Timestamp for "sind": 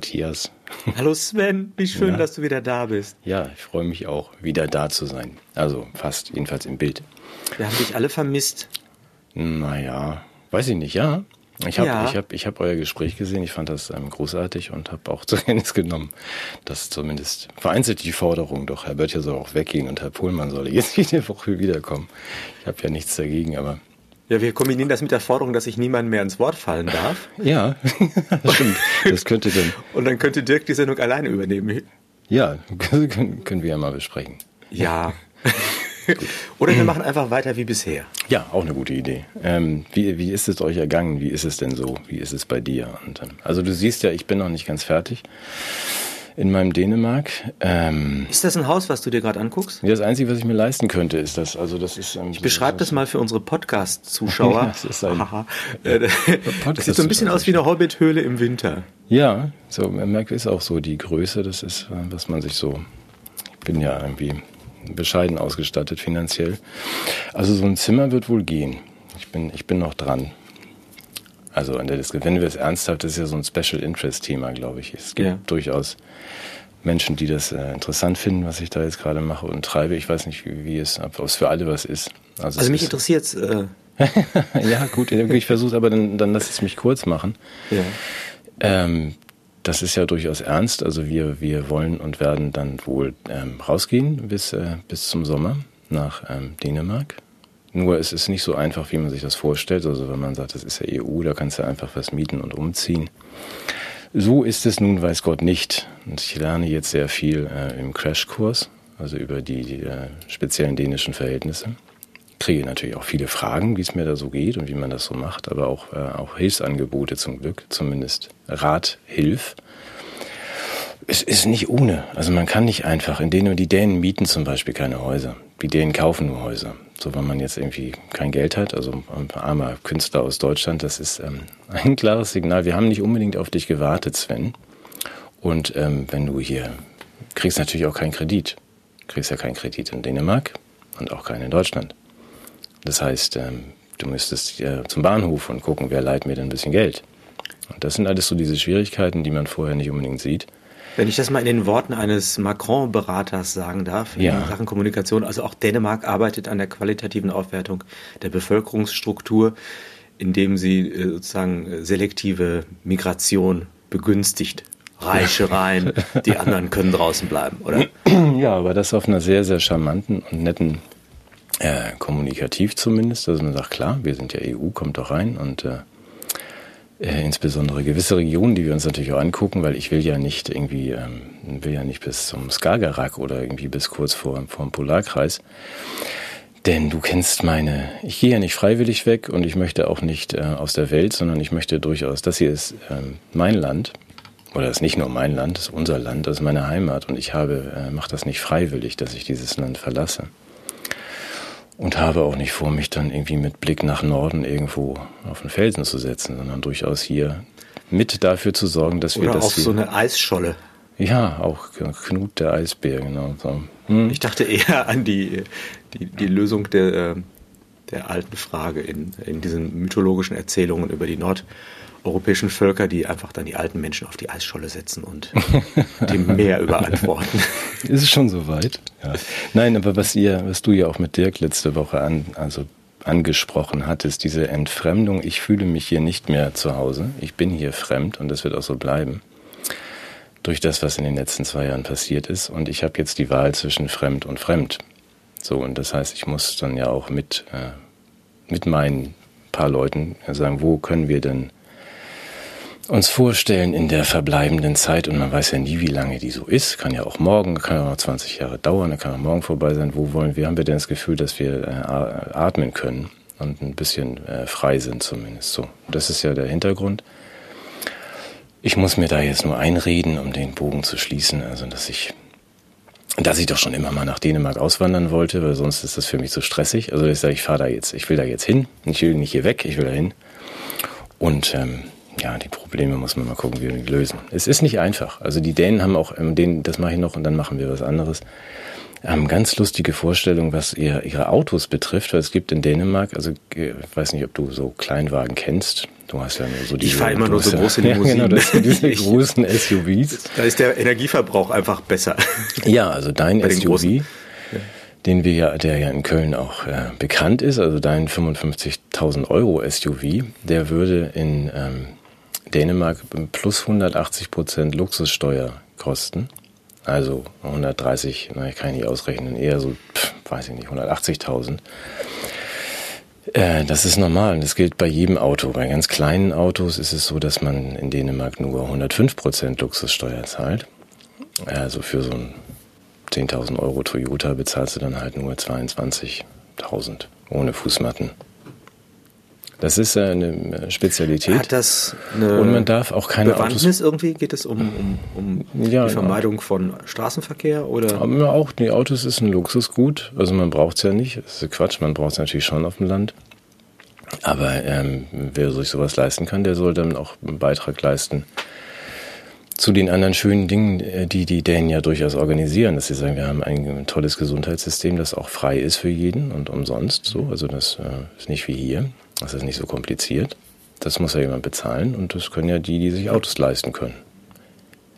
147.94-148.06, 174.14-174.32, 264.80-265.02, 298.50-298.66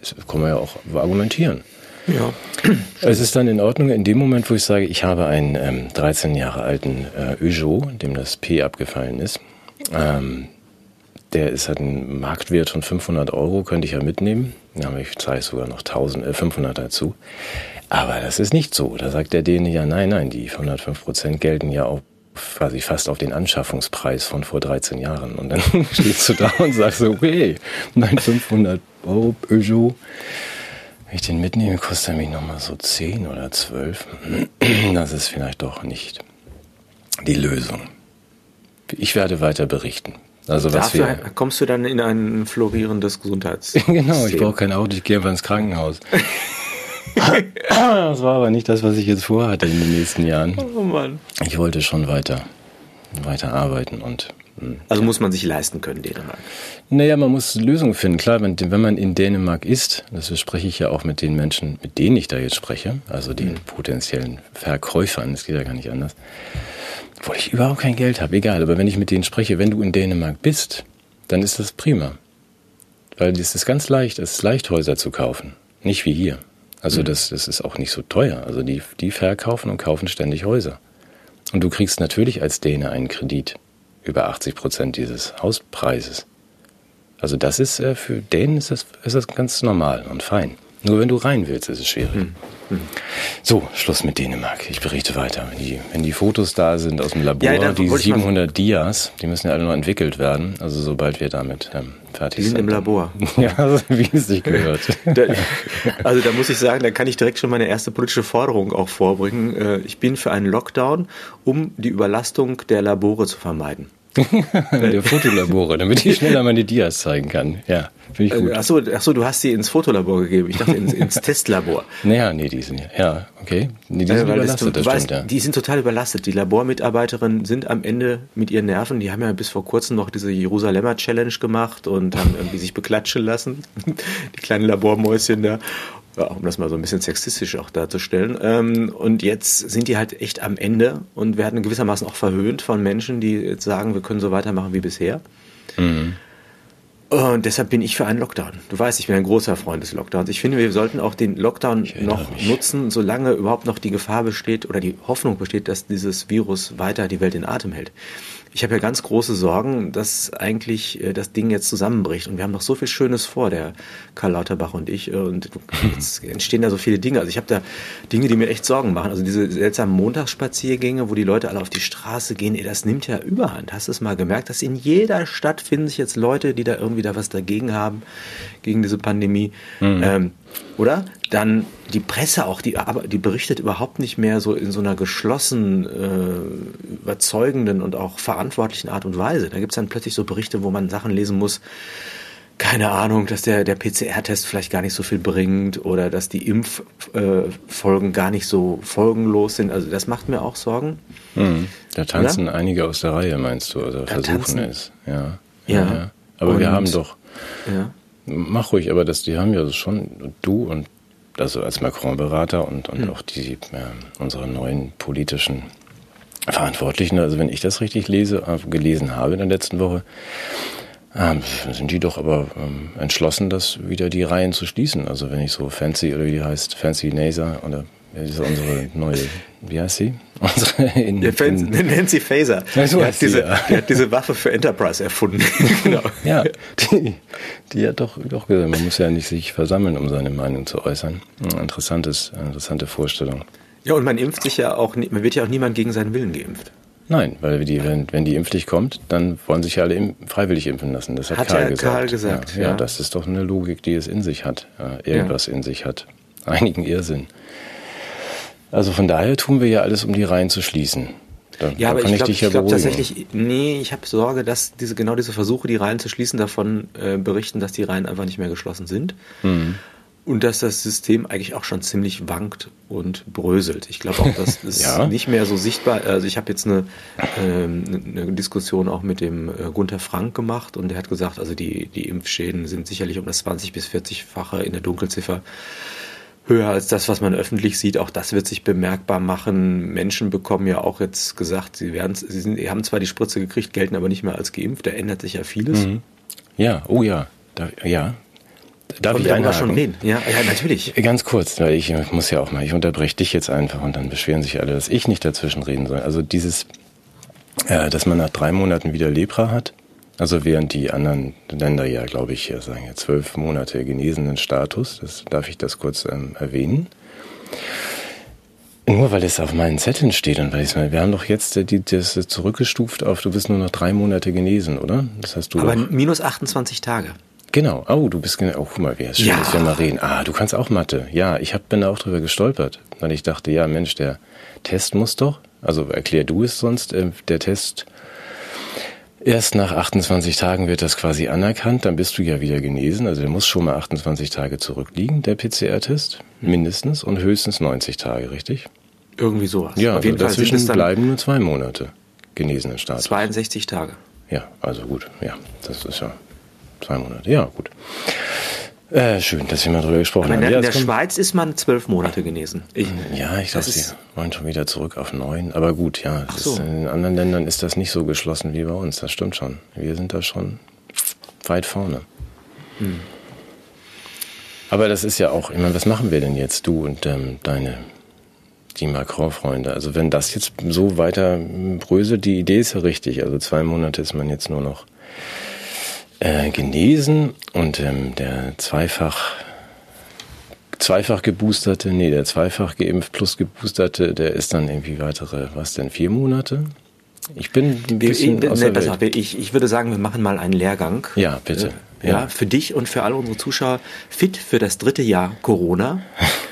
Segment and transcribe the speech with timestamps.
[0.01, 1.63] Das kann man ja auch argumentieren.
[2.07, 2.33] Ja.
[3.01, 5.89] Es ist dann in Ordnung in dem Moment, wo ich sage, ich habe einen ähm,
[5.95, 9.41] 13 Jahre alten äh, Peugeot, dem das P abgefallen ist.
[9.93, 10.49] Ähm,
[11.33, 14.55] der ist halt ein Marktwert von 500 Euro, könnte ich ja mitnehmen.
[14.83, 17.15] Habe ich zahle sogar noch 1000, äh, 500 dazu.
[17.89, 18.97] Aber das ist nicht so.
[18.97, 22.01] Da sagt der Däne ja, nein, nein, die 105 Prozent gelten ja auch
[22.35, 25.35] quasi fast auf den Anschaffungspreis von vor 13 Jahren.
[25.35, 25.61] Und dann
[25.93, 27.57] stehst du da und sagst so, okay,
[27.95, 29.95] mein 500 Euro Peugeot,
[31.07, 34.07] wenn ich den mitnehme, kostet er mich nochmal so 10 oder 12.
[34.95, 36.21] Das ist vielleicht doch nicht
[37.27, 37.81] die Lösung.
[38.93, 40.15] Ich werde weiter berichten.
[40.49, 43.75] Also was Dafür wir, kommst du dann in ein florierendes Gesundheits.
[43.87, 46.01] genau, ich brauche kein Auto, ich gehe einfach ins Krankenhaus.
[47.15, 50.57] das war aber nicht das, was ich jetzt vorhatte in den nächsten Jahren.
[50.77, 51.21] Oh Mann.
[51.45, 52.43] Ich wollte schon weiter,
[53.23, 54.29] weiter arbeiten und.
[54.59, 56.39] Hm, also muss man sich leisten können, Dänemark.
[56.91, 58.19] Naja, man muss Lösungen finden.
[58.19, 61.79] Klar, wenn, wenn man in Dänemark ist, das spreche ich ja auch mit den Menschen,
[61.83, 63.61] mit denen ich da jetzt spreche, also den mhm.
[63.67, 66.15] potenziellen Verkäufern, das geht ja gar nicht anders,
[67.19, 69.81] obwohl ich überhaupt kein Geld habe, egal, aber wenn ich mit denen spreche, wenn du
[69.81, 70.85] in Dänemark bist,
[71.29, 72.19] dann ist das prima.
[73.17, 75.55] Weil es ist ganz leicht, es ist leicht, Häuser zu kaufen.
[75.83, 76.39] Nicht wie hier.
[76.83, 77.07] Also mhm.
[77.07, 78.45] das, das ist auch nicht so teuer.
[78.47, 80.81] Also die, die verkaufen und kaufen ständig Häuser.
[81.53, 83.55] Und du kriegst natürlich als Däne einen Kredit
[84.03, 86.27] über 80 Prozent dieses Hauspreises.
[87.21, 90.57] Also das ist äh, für Dänen ist das, ist das ganz normal und fein.
[90.83, 92.15] Nur wenn du rein willst, ist es schwierig.
[92.15, 92.35] Mhm.
[93.43, 94.71] So, Schluss mit Dänemark.
[94.71, 95.47] Ich berichte weiter.
[95.51, 99.27] Wenn die, wenn die Fotos da sind aus dem Labor, ja, die 700 Dias, die
[99.27, 100.55] müssen ja alle noch entwickelt werden.
[100.61, 102.57] Also sobald wir damit ähm, fertig die sind.
[102.57, 103.13] sind im Labor.
[103.37, 104.81] Ja, also wie es sich gehört.
[105.05, 105.23] da,
[106.05, 108.89] also da muss ich sagen, da kann ich direkt schon meine erste politische Forderung auch
[108.89, 109.57] vorbringen.
[109.57, 111.09] Äh, ich bin für einen Lockdown,
[111.45, 113.91] um die Überlastung der Labore zu vermeiden.
[114.17, 117.63] Der Fotolabore, damit ich schneller meine Dias zeigen kann.
[117.67, 118.53] Ja, finde ich gut.
[118.53, 120.51] Achso, ach so, du hast sie ins Fotolabor gegeben.
[120.51, 121.85] Ich dachte ins, ins Testlabor.
[122.03, 123.71] Naja, nee, die sind ja, okay.
[123.89, 125.27] Nee, die sind ja, überlastet, das, weißt, stimmt, ja.
[125.27, 126.27] Die sind total überlastet.
[126.27, 130.11] Die Labormitarbeiterinnen sind am Ende mit ihren Nerven, die haben ja bis vor kurzem noch
[130.11, 133.63] diese Jerusalemer Challenge gemacht und haben irgendwie sich beklatschen lassen.
[133.87, 135.59] Die kleinen Labormäuschen da
[136.17, 138.39] ja, um das mal so ein bisschen sexistisch auch darzustellen.
[138.41, 142.83] Ähm, und jetzt sind die halt echt am Ende und werden gewissermaßen auch verhöhnt von
[142.83, 145.21] Menschen, die jetzt sagen, wir können so weitermachen wie bisher.
[145.77, 146.15] Mhm.
[147.09, 148.53] Und deshalb bin ich für einen Lockdown.
[148.71, 150.31] Du weißt, ich bin ein großer Freund des Lockdowns.
[150.31, 152.49] Ich finde, wir sollten auch den Lockdown noch mich.
[152.49, 157.09] nutzen, solange überhaupt noch die Gefahr besteht oder die Hoffnung besteht, dass dieses Virus weiter
[157.09, 157.93] die Welt in Atem hält
[158.55, 162.29] ich habe ja ganz große Sorgen, dass eigentlich äh, das Ding jetzt zusammenbricht.
[162.29, 163.73] Und wir haben noch so viel Schönes vor, der
[164.15, 165.11] Karl Lauterbach und ich.
[165.13, 165.51] Äh, und
[165.97, 167.21] jetzt entstehen da so viele Dinge.
[167.21, 167.63] Also ich habe da
[168.13, 169.11] Dinge, die mir echt Sorgen machen.
[169.11, 173.07] Also diese seltsamen Montagsspaziergänge, wo die Leute alle auf die Straße gehen, ey, das nimmt
[173.07, 173.73] ja überhand.
[173.73, 176.77] Hast du es mal gemerkt, dass in jeder Stadt finden sich jetzt Leute, die da
[176.77, 178.03] irgendwie da was dagegen haben,
[178.61, 179.53] gegen diese Pandemie.
[179.81, 180.03] Mhm.
[180.05, 180.31] Ähm,
[180.79, 181.05] oder?
[181.31, 185.87] Dann die Presse auch, die, die berichtet überhaupt nicht mehr so in so einer geschlossen,
[185.87, 189.51] äh, überzeugenden und auch verantwortlichen Art und Weise.
[189.51, 191.61] Da gibt es dann plötzlich so Berichte, wo man Sachen lesen muss,
[192.63, 196.47] keine Ahnung, dass der, der PCR-Test vielleicht gar nicht so viel bringt oder dass die
[196.47, 199.73] Impffolgen äh, gar nicht so folgenlos sind.
[199.73, 201.01] Also das macht mir auch Sorgen.
[201.35, 201.67] Hm.
[201.95, 202.53] Da tanzen ja?
[202.53, 203.83] einige aus der Reihe, meinst du?
[203.83, 204.59] Also da versuchen tanzen.
[204.61, 204.93] es.
[205.07, 205.39] Ja.
[205.67, 205.95] Ja.
[205.95, 206.11] ja.
[206.39, 207.17] Aber und, wir haben doch.
[207.67, 207.91] Ja.
[208.27, 210.87] Mach ruhig, aber das, die haben ja schon, du und
[211.39, 213.11] also als Macron-Berater und, und mhm.
[213.11, 213.59] auch die, äh,
[214.19, 215.63] unsere neuen politischen
[216.49, 220.03] Verantwortlichen, also wenn ich das richtig lese, äh, gelesen habe in der letzten Woche,
[221.15, 225.09] Ähm, sind die doch aber ähm, entschlossen, das wieder die Reihen zu schließen.
[225.09, 228.41] Also wenn ich so Fancy oder wie die heißt, Fancy NASA oder ja, das ist
[228.41, 229.19] unsere neue,
[229.61, 230.15] wie heißt sie?
[230.43, 232.65] Unsere in, ja, in, Nancy Faser.
[232.75, 233.61] Ja, die, hat diese, ja.
[233.69, 235.41] die hat diese Waffe für Enterprise erfunden.
[235.85, 236.03] genau.
[236.25, 236.43] Ja,
[236.91, 237.15] die,
[237.73, 240.85] die hat doch, doch gesagt, man muss ja nicht sich versammeln, um seine Meinung zu
[240.85, 241.23] äußern.
[241.61, 243.45] Interessantes, interessante Vorstellung.
[243.85, 246.33] Ja, und man impft sich ja auch, man wird ja auch niemand gegen seinen Willen
[246.33, 246.73] geimpft.
[247.09, 250.67] Nein, weil die, wenn, wenn die Impfpflicht kommt, dann wollen sich ja alle im, freiwillig
[250.67, 251.15] impfen lassen.
[251.15, 251.93] Das hat, hat Karl, gesagt.
[251.93, 252.57] Karl gesagt.
[252.57, 252.69] Ja, ja.
[252.71, 255.85] ja, das ist doch eine Logik, die es in sich hat, äh, irgendwas in sich
[255.85, 256.07] hat.
[256.47, 257.27] Einigen Irrsinn.
[258.73, 261.11] Also von daher tun wir ja alles, um die Reihen zu schließen.
[261.59, 264.95] Da, ja, da aber ich glaube ja glaub tatsächlich, nee, ich habe Sorge, dass diese
[264.95, 268.39] genau diese Versuche, die Reihen zu schließen, davon äh, berichten, dass die Reihen einfach nicht
[268.39, 269.15] mehr geschlossen sind.
[269.43, 269.77] Mhm.
[270.25, 273.91] Und dass das System eigentlich auch schon ziemlich wankt und bröselt.
[273.91, 275.09] Ich glaube auch, das ist ja.
[275.09, 276.03] nicht mehr so sichtbar.
[276.07, 276.85] Also ich habe jetzt eine,
[277.19, 281.57] äh, eine Diskussion auch mit dem äh, Gunther Frank gemacht und der hat gesagt, also
[281.57, 285.43] die, die Impfschäden sind sicherlich um das 20 bis 40-fache in der Dunkelziffer
[286.47, 287.99] höher als das, was man öffentlich sieht.
[287.99, 289.93] Auch das wird sich bemerkbar machen.
[289.93, 293.41] Menschen bekommen ja auch jetzt gesagt, sie werden, sie, sind, sie haben zwar die Spritze
[293.41, 294.87] gekriegt, gelten aber nicht mehr als geimpft.
[294.87, 295.87] Da ändert sich ja vieles.
[295.87, 296.03] Mhm.
[296.57, 298.15] Ja, oh ja, da, ja.
[299.01, 299.59] Darf und ich einhaken?
[299.59, 299.95] schon reden?
[300.03, 300.95] Ja, ja, natürlich.
[300.95, 304.11] Ganz kurz, weil ich muss ja auch mal, ich unterbreche dich jetzt einfach und dann
[304.11, 306.01] beschweren sich alle, dass ich nicht dazwischen reden soll.
[306.01, 306.67] Also dieses,
[307.69, 309.73] äh, dass man nach drei Monaten wieder Lepra hat,
[310.19, 315.25] also während die anderen Länder ja, glaube ich, sagen ja zwölf Monate genesenen Status, das
[315.29, 316.89] darf ich das kurz ähm, erwähnen.
[318.87, 321.65] Nur weil es auf meinen Zetteln steht und weil ich wir haben doch jetzt äh,
[321.65, 325.05] die, das zurückgestuft auf, du bist nur noch drei Monate genesen, oder?
[325.21, 325.61] Das hast du.
[325.61, 325.91] Aber doch.
[325.91, 327.11] minus 28 Tage.
[327.53, 327.85] Genau.
[327.89, 328.59] Oh, du bist genau.
[328.59, 329.39] Oh, guck mal, wie ist schön, ja.
[329.39, 329.99] dass wir mal reden.
[330.01, 331.07] Ah, du kannst auch Mathe.
[331.13, 334.19] Ja, ich hab, bin da auch drüber gestolpert, weil ich dachte, ja, Mensch, der
[334.63, 335.41] Test muss doch.
[335.61, 336.93] Also erklär du es sonst.
[336.93, 337.87] Äh, der Test
[339.25, 343.07] Erst nach 28 Tagen wird das quasi anerkannt, dann bist du ja wieder genesen.
[343.07, 348.31] Also der muss schon mal 28 Tage zurückliegen, der PCR-Test, mindestens und höchstens 90 Tage,
[348.33, 348.67] richtig?
[349.17, 349.75] Irgendwie sowas.
[349.77, 351.91] Ja, Auf jeden also Fall dazwischen bleiben nur zwei Monate
[352.35, 353.05] genesenen Status.
[353.05, 353.93] 62 Tage.
[354.31, 355.35] Ja, also gut, ja,
[355.67, 356.13] das ist ja
[356.81, 357.31] zwei Monate.
[357.31, 357.71] Ja, gut.
[358.93, 360.35] Äh, schön, dass wir mal drüber gesprochen haben.
[360.35, 362.63] In der, ja, in der Schweiz ist man zwölf Monate genesen.
[362.75, 365.53] Ich, ja, ich glaube, sie wollen schon wieder zurück auf neun.
[365.53, 366.53] Aber gut, ja, so.
[366.53, 368.97] ist, in anderen Ländern ist das nicht so geschlossen wie bei uns.
[369.01, 369.61] Das stimmt schon.
[369.75, 370.59] Wir sind da schon
[371.47, 372.03] weit vorne.
[372.79, 373.01] Hm.
[374.69, 377.39] Aber das ist ja auch, ich meine, was machen wir denn jetzt, du und ähm,
[377.43, 377.79] deine,
[378.77, 379.73] die Macron-Freunde?
[379.73, 381.39] Also wenn das jetzt so weiter
[381.79, 383.23] bröselt, die Idee ist ja richtig.
[383.23, 384.85] Also zwei Monate ist man jetzt nur noch
[386.23, 389.35] äh, genesen und ähm, der zweifach
[390.79, 395.91] zweifach geboosterte, nee, der zweifach geimpft plus geboosterte, der ist dann irgendwie weitere, was denn,
[395.91, 396.65] vier Monate?
[397.35, 400.39] Ich bin ein bisschen ich, aus nee, auf, ich, ich würde sagen, wir machen mal
[400.39, 401.07] einen Lehrgang.
[401.15, 401.73] Ja, bitte.
[402.03, 405.37] Äh, ja, ja, für dich und für alle unsere Zuschauer fit für das dritte Jahr
[405.43, 406.03] Corona.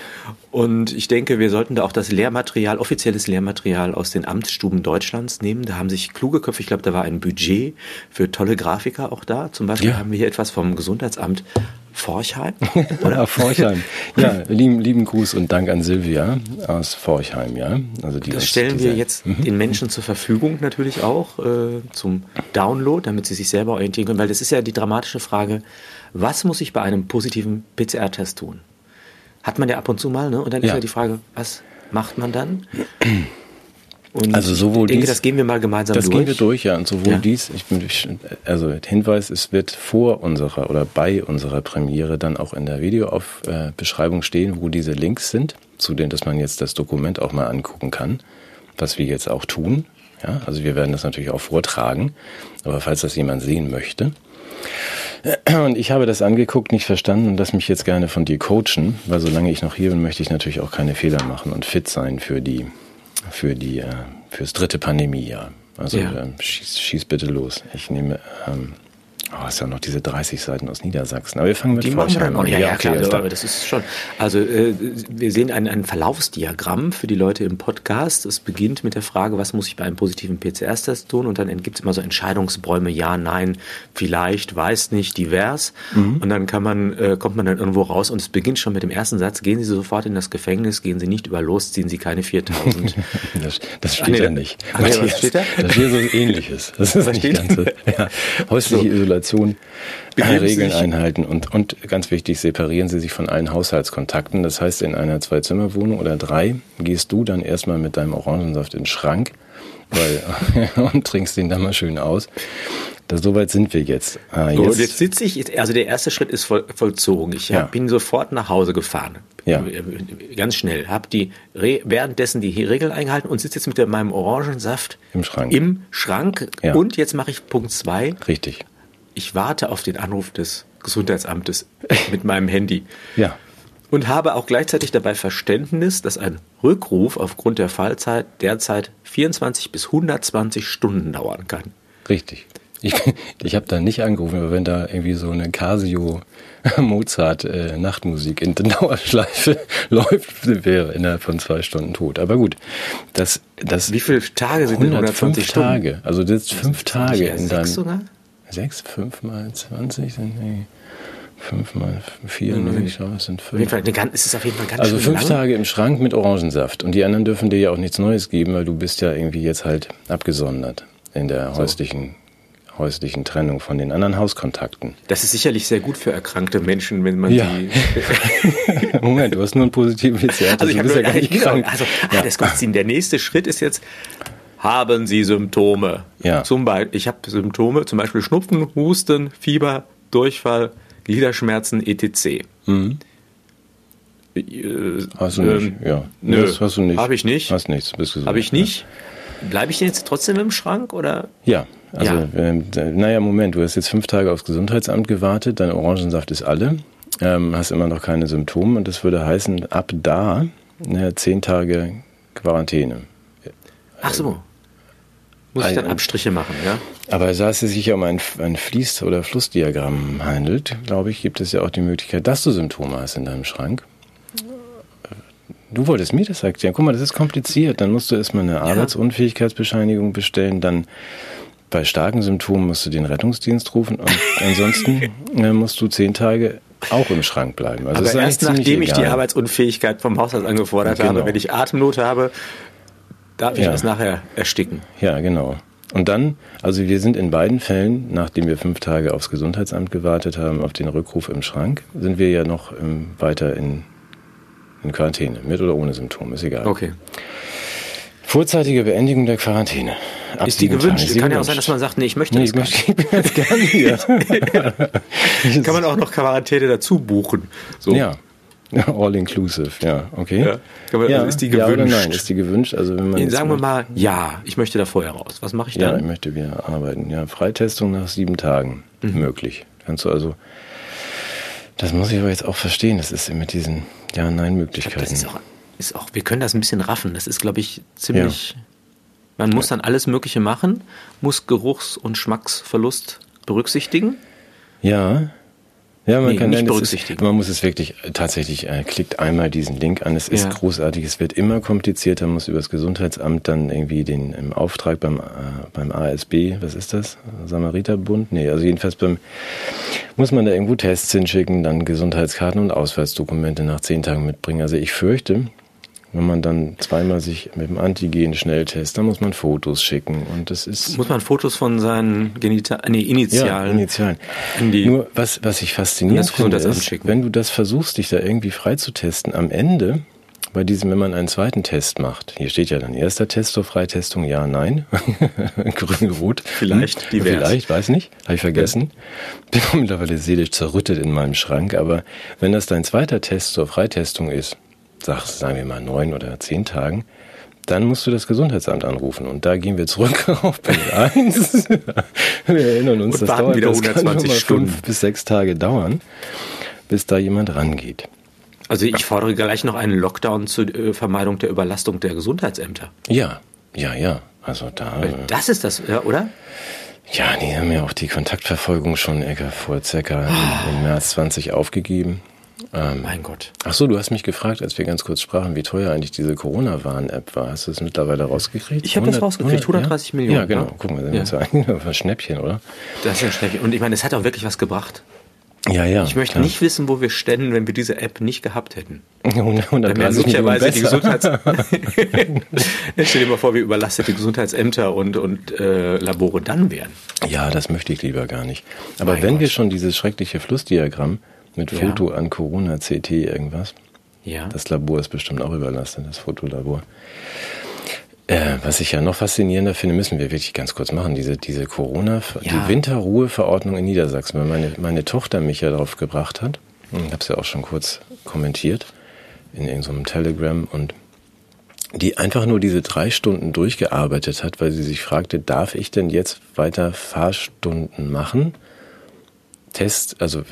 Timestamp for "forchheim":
11.92-12.54, 13.26-13.82, 16.94-17.56, 71.92-72.36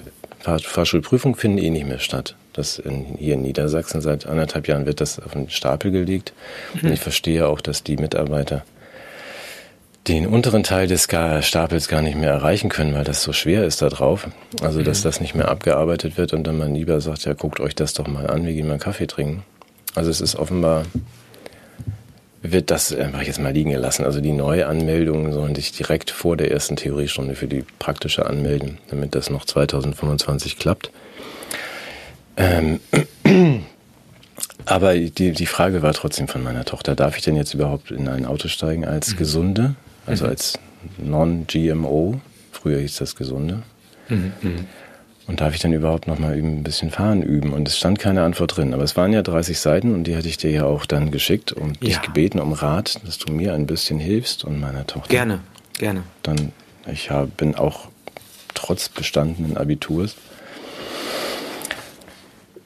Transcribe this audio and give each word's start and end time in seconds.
Fahr 0.41 0.59
Fahrschulprüfung 0.59 1.37
finden 1.37 1.59
eh 1.59 1.71
nicht 1.71 1.87
mehr 1.87 1.99
statt. 1.99 2.37
Das 2.53 2.79
in, 2.79 3.17
hier 3.19 3.35
in 3.35 3.43
Niedersachsen 3.43 4.01
seit 4.01 4.27
anderthalb 4.27 4.69
Jahren 4.69 4.87
wird 4.87 5.01
das 5.01 5.21
auf 5.21 5.33
den 5.33 5.51
Stapel 5.51 5.91
gelegt. 5.91 6.33
Mhm. 6.75 6.89
Und 6.89 6.93
ich 6.95 7.01
verstehe 7.01 7.47
auch, 7.47 7.61
dass 7.61 7.85
die 7.85 7.97
Mitarbeiter 7.97 8.65
den 10.09 10.27
unteren 10.27 10.63
Teil 10.63 10.87
des 10.87 11.05
Stapels 11.05 11.89
gar 11.89 12.03
nicht 12.03 12.17
mehr 12.17 12.31
erreichen 12.31 12.71
können, 12.71 12.95
weil 12.95 13.05
das 13.05 13.23
so 13.23 13.33
schwer 13.33 13.65
ist 13.65 13.83
da 13.83 13.89
drauf. 13.89 14.29
Also, 14.63 14.83
dass 14.83 15.01
mhm. 15.01 15.05
das 15.05 15.21
nicht 15.21 15.35
mehr 15.35 15.49
abgearbeitet 15.49 16.17
wird 16.17 16.33
und 16.33 16.45
dann 16.47 16.59
man 16.59 16.75
lieber 16.75 17.01
sagt, 17.01 17.25
ja, 17.27 17.35
guckt 17.35 17.61
euch 17.61 17.75
das 17.75 17.93
doch 17.93 18.07
mal 18.07 18.27
an, 18.29 18.47
wir 18.47 18.55
gehen 18.55 18.69
mal 18.69 18.79
Kaffee 18.79 19.07
trinken. 19.07 19.43
Also, 19.95 20.11
es 20.11 20.21
ist 20.21 20.37
offenbar, 20.37 20.85
wird 22.43 22.71
das 22.71 22.95
einfach 22.95 23.23
jetzt 23.23 23.41
mal 23.41 23.53
liegen 23.53 23.71
gelassen. 23.71 24.05
Also, 24.05 24.21
die 24.21 24.33
Neuanmeldungen 24.33 25.33
sollen 25.33 25.55
sich 25.55 25.73
direkt 25.73 26.11
vor 26.11 26.37
der 26.37 26.51
ersten 26.51 26.77
Theoriestunde 26.77 27.35
für 27.35 27.49
die 27.49 27.65
praktische 27.79 28.27
anmelden, 28.27 28.79
damit 28.89 29.15
das 29.15 29.31
noch 29.31 29.45
2025 29.45 30.57
klappt. 30.57 30.91
Ähm, 32.37 32.81
aber 34.67 34.95
die, 34.95 35.33
die 35.33 35.47
Frage 35.47 35.83
war 35.83 35.93
trotzdem 35.93 36.29
von 36.29 36.43
meiner 36.43 36.65
Tochter, 36.65 36.95
darf 36.95 37.17
ich 37.17 37.25
denn 37.25 37.37
jetzt 37.37 37.55
überhaupt 37.55 37.91
in 37.91 38.09
ein 38.09 38.25
Auto 38.25 38.49
steigen 38.49 38.85
als 38.85 39.13
mhm. 39.13 39.17
Gesunde, 39.17 39.75
also 40.07 40.25
mhm. 40.25 40.31
als 40.31 40.59
Non-GMO? 40.99 42.21
Früher 42.53 42.79
hieß 42.79 42.97
das 42.97 43.17
Gesunde. 43.17 43.63
Mhm. 44.09 44.33
Und 45.29 45.41
darf 45.41 45.55
ich 45.55 45.61
dann 45.61 45.73
überhaupt 45.73 46.09
noch 46.09 46.19
mal 46.19 46.33
ein 46.33 46.65
bisschen 46.65 46.91
fahren 46.91 47.23
üben? 47.23 47.53
Und 47.53 47.69
es 47.69 47.77
stand 47.77 48.01
keine 48.01 48.23
Antwort 48.23 48.57
drin. 48.57 48.75
Aber 48.75 48.83
es 48.83 48.97
waren 48.97 49.13
ja 49.13 49.23
30 49.23 49.61
Seiten 49.61 49.95
und 49.95 50.05
die 50.05 50.17
hatte 50.17 50.27
ich 50.27 50.39
dir 50.39 50.51
ja 50.51 50.65
auch 50.65 50.87
dann 50.87 51.13
geschickt 51.13 51.53
und 51.53 51.81
ja. 51.81 51.89
dich 51.89 52.01
gebeten 52.01 52.41
um 52.41 52.53
Rat, 52.53 52.99
dass 53.07 53.19
du 53.19 53.33
mir 53.33 53.55
ein 53.55 53.67
bisschen 53.67 54.01
hilfst 54.01 54.45
und 54.45 54.59
meiner 54.59 54.87
Tochter. 54.87 55.09
Gerne, 55.09 55.41
gerne. 55.79 56.03
Dann, 56.23 56.53
ich 56.91 57.11
bin 57.37 57.55
auch 57.55 57.89
trotz 58.55 58.89
bestandenen 58.89 59.57
Abiturs 59.57 60.17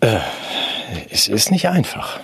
äh, 0.02 0.18
es 1.10 1.28
ist 1.28 1.50
nicht 1.50 1.68
einfach. 1.68 2.20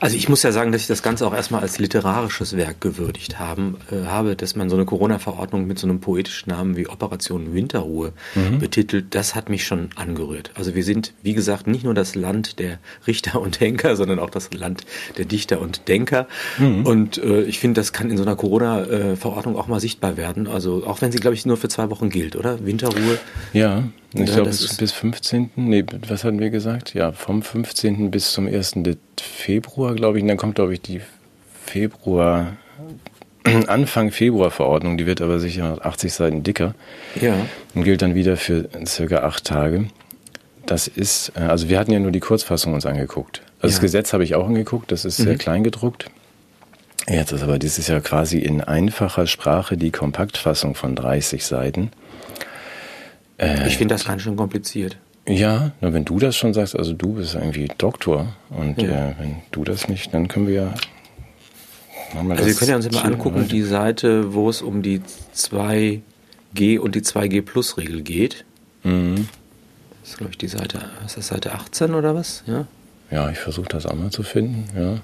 Also 0.00 0.16
ich 0.16 0.28
muss 0.28 0.42
ja 0.42 0.52
sagen, 0.52 0.72
dass 0.72 0.82
ich 0.82 0.86
das 0.86 1.02
Ganze 1.02 1.26
auch 1.26 1.34
erstmal 1.34 1.62
als 1.62 1.78
literarisches 1.78 2.56
Werk 2.56 2.80
gewürdigt 2.80 3.38
haben, 3.38 3.76
äh, 3.90 4.06
habe, 4.06 4.36
dass 4.36 4.56
man 4.56 4.68
so 4.68 4.76
eine 4.76 4.84
Corona-Verordnung 4.84 5.66
mit 5.66 5.78
so 5.78 5.86
einem 5.86 6.00
poetischen 6.00 6.50
Namen 6.50 6.76
wie 6.76 6.88
Operation 6.88 7.54
Winterruhe 7.54 8.12
mhm. 8.34 8.58
betitelt, 8.58 9.14
das 9.14 9.34
hat 9.34 9.48
mich 9.48 9.64
schon 9.64 9.90
angerührt. 9.96 10.50
Also 10.54 10.74
wir 10.74 10.84
sind, 10.84 11.12
wie 11.22 11.34
gesagt, 11.34 11.66
nicht 11.66 11.84
nur 11.84 11.94
das 11.94 12.14
Land 12.14 12.58
der 12.58 12.78
Richter 13.06 13.40
und 13.40 13.60
Denker, 13.60 13.96
sondern 13.96 14.18
auch 14.18 14.30
das 14.30 14.52
Land 14.52 14.84
der 15.18 15.24
Dichter 15.24 15.60
und 15.60 15.88
Denker. 15.88 16.26
Mhm. 16.58 16.86
Und 16.86 17.18
äh, 17.18 17.42
ich 17.42 17.58
finde, 17.58 17.80
das 17.80 17.92
kann 17.92 18.10
in 18.10 18.16
so 18.16 18.22
einer 18.22 18.36
Corona-Verordnung 18.36 19.56
auch 19.56 19.66
mal 19.66 19.80
sichtbar 19.80 20.16
werden. 20.16 20.46
Also 20.46 20.86
auch 20.86 21.00
wenn 21.02 21.12
sie, 21.12 21.18
glaube 21.18 21.34
ich, 21.34 21.46
nur 21.46 21.56
für 21.56 21.68
zwei 21.68 21.90
Wochen 21.90 22.10
gilt, 22.10 22.36
oder? 22.36 22.64
Winterruhe. 22.64 23.18
Ja, 23.52 23.84
ich 24.24 24.30
ja, 24.30 24.36
glaube 24.36 24.50
bis, 24.50 24.76
bis 24.76 24.92
15. 24.92 25.50
Nee, 25.56 25.84
was 26.08 26.24
hatten 26.24 26.38
wir 26.38 26.50
gesagt? 26.50 26.94
Ja, 26.94 27.12
vom 27.12 27.42
15. 27.42 28.10
bis 28.10 28.32
zum 28.32 28.46
1. 28.46 28.74
Februar, 29.20 29.94
glaube 29.94 30.18
ich. 30.18 30.22
Und 30.22 30.28
dann 30.28 30.36
kommt, 30.36 30.54
glaube 30.54 30.74
ich, 30.74 30.80
die 30.80 31.00
Februar, 31.64 32.56
Anfang 33.66 34.10
Februar 34.10 34.50
Verordnung. 34.50 34.98
Die 34.98 35.06
wird 35.06 35.20
aber 35.20 35.38
sicher 35.38 35.78
80 35.82 36.12
Seiten 36.12 36.42
dicker. 36.42 36.74
Ja. 37.20 37.34
Und 37.74 37.84
gilt 37.84 38.02
dann 38.02 38.14
wieder 38.14 38.36
für 38.36 38.68
circa 38.86 39.18
acht 39.18 39.44
Tage. 39.44 39.86
Das 40.66 40.88
ist, 40.88 41.32
äh, 41.36 41.40
also 41.40 41.68
wir 41.68 41.78
hatten 41.78 41.92
ja 41.92 41.98
nur 41.98 42.10
die 42.10 42.20
Kurzfassung 42.20 42.74
uns 42.74 42.86
angeguckt. 42.86 43.42
Also 43.60 43.66
ja. 43.66 43.68
das 43.68 43.80
Gesetz 43.80 44.12
habe 44.12 44.24
ich 44.24 44.34
auch 44.34 44.46
angeguckt. 44.46 44.92
Das 44.92 45.04
ist 45.04 45.18
mhm. 45.18 45.24
sehr 45.24 45.36
klein 45.36 45.64
gedruckt. 45.64 46.10
Jetzt 47.08 47.30
ist 47.30 47.42
aber 47.42 47.58
dieses 47.58 47.86
Jahr 47.86 48.00
quasi 48.00 48.38
in 48.38 48.60
einfacher 48.60 49.28
Sprache 49.28 49.76
die 49.76 49.92
Kompaktfassung 49.92 50.74
von 50.74 50.96
30 50.96 51.44
Seiten. 51.44 51.92
Äh, 53.38 53.68
ich 53.68 53.76
finde 53.76 53.94
das 53.94 54.04
ganz 54.04 54.22
schön 54.22 54.36
kompliziert. 54.36 54.96
Ja, 55.28 55.72
nur 55.80 55.92
wenn 55.92 56.04
du 56.04 56.18
das 56.18 56.36
schon 56.36 56.54
sagst, 56.54 56.76
also 56.76 56.92
du 56.92 57.14
bist 57.14 57.34
irgendwie 57.34 57.68
Doktor 57.78 58.36
und 58.50 58.80
ja. 58.80 59.10
äh, 59.10 59.14
wenn 59.18 59.36
du 59.50 59.64
das 59.64 59.88
nicht, 59.88 60.14
dann 60.14 60.28
können 60.28 60.46
wir 60.46 60.54
ja. 60.54 60.74
Also 62.14 62.46
wir 62.46 62.54
können 62.54 62.70
ja 62.70 62.76
uns 62.76 62.86
immer 62.86 63.04
angucken, 63.04 63.48
die 63.48 63.62
Seite, 63.62 64.32
wo 64.32 64.48
es 64.48 64.62
um 64.62 64.82
die 64.82 65.02
2G 65.34 66.78
und 66.78 66.94
die 66.94 67.00
2G 67.00 67.42
Plus 67.42 67.76
Regel 67.76 68.02
geht. 68.02 68.44
Mhm. 68.84 69.28
Das 70.02 70.10
ist, 70.10 70.18
glaube 70.18 70.30
ich, 70.30 70.38
die 70.38 70.46
Seite, 70.46 70.78
ist 71.04 71.16
das 71.16 71.26
Seite 71.26 71.52
18 71.52 71.94
oder 71.94 72.14
was? 72.14 72.44
Ja, 72.46 72.66
ja 73.10 73.28
ich 73.30 73.38
versuche 73.38 73.68
das 73.68 73.86
auch 73.86 73.94
mal 73.94 74.10
zu 74.10 74.22
finden, 74.22 74.64
ja. 74.78 75.00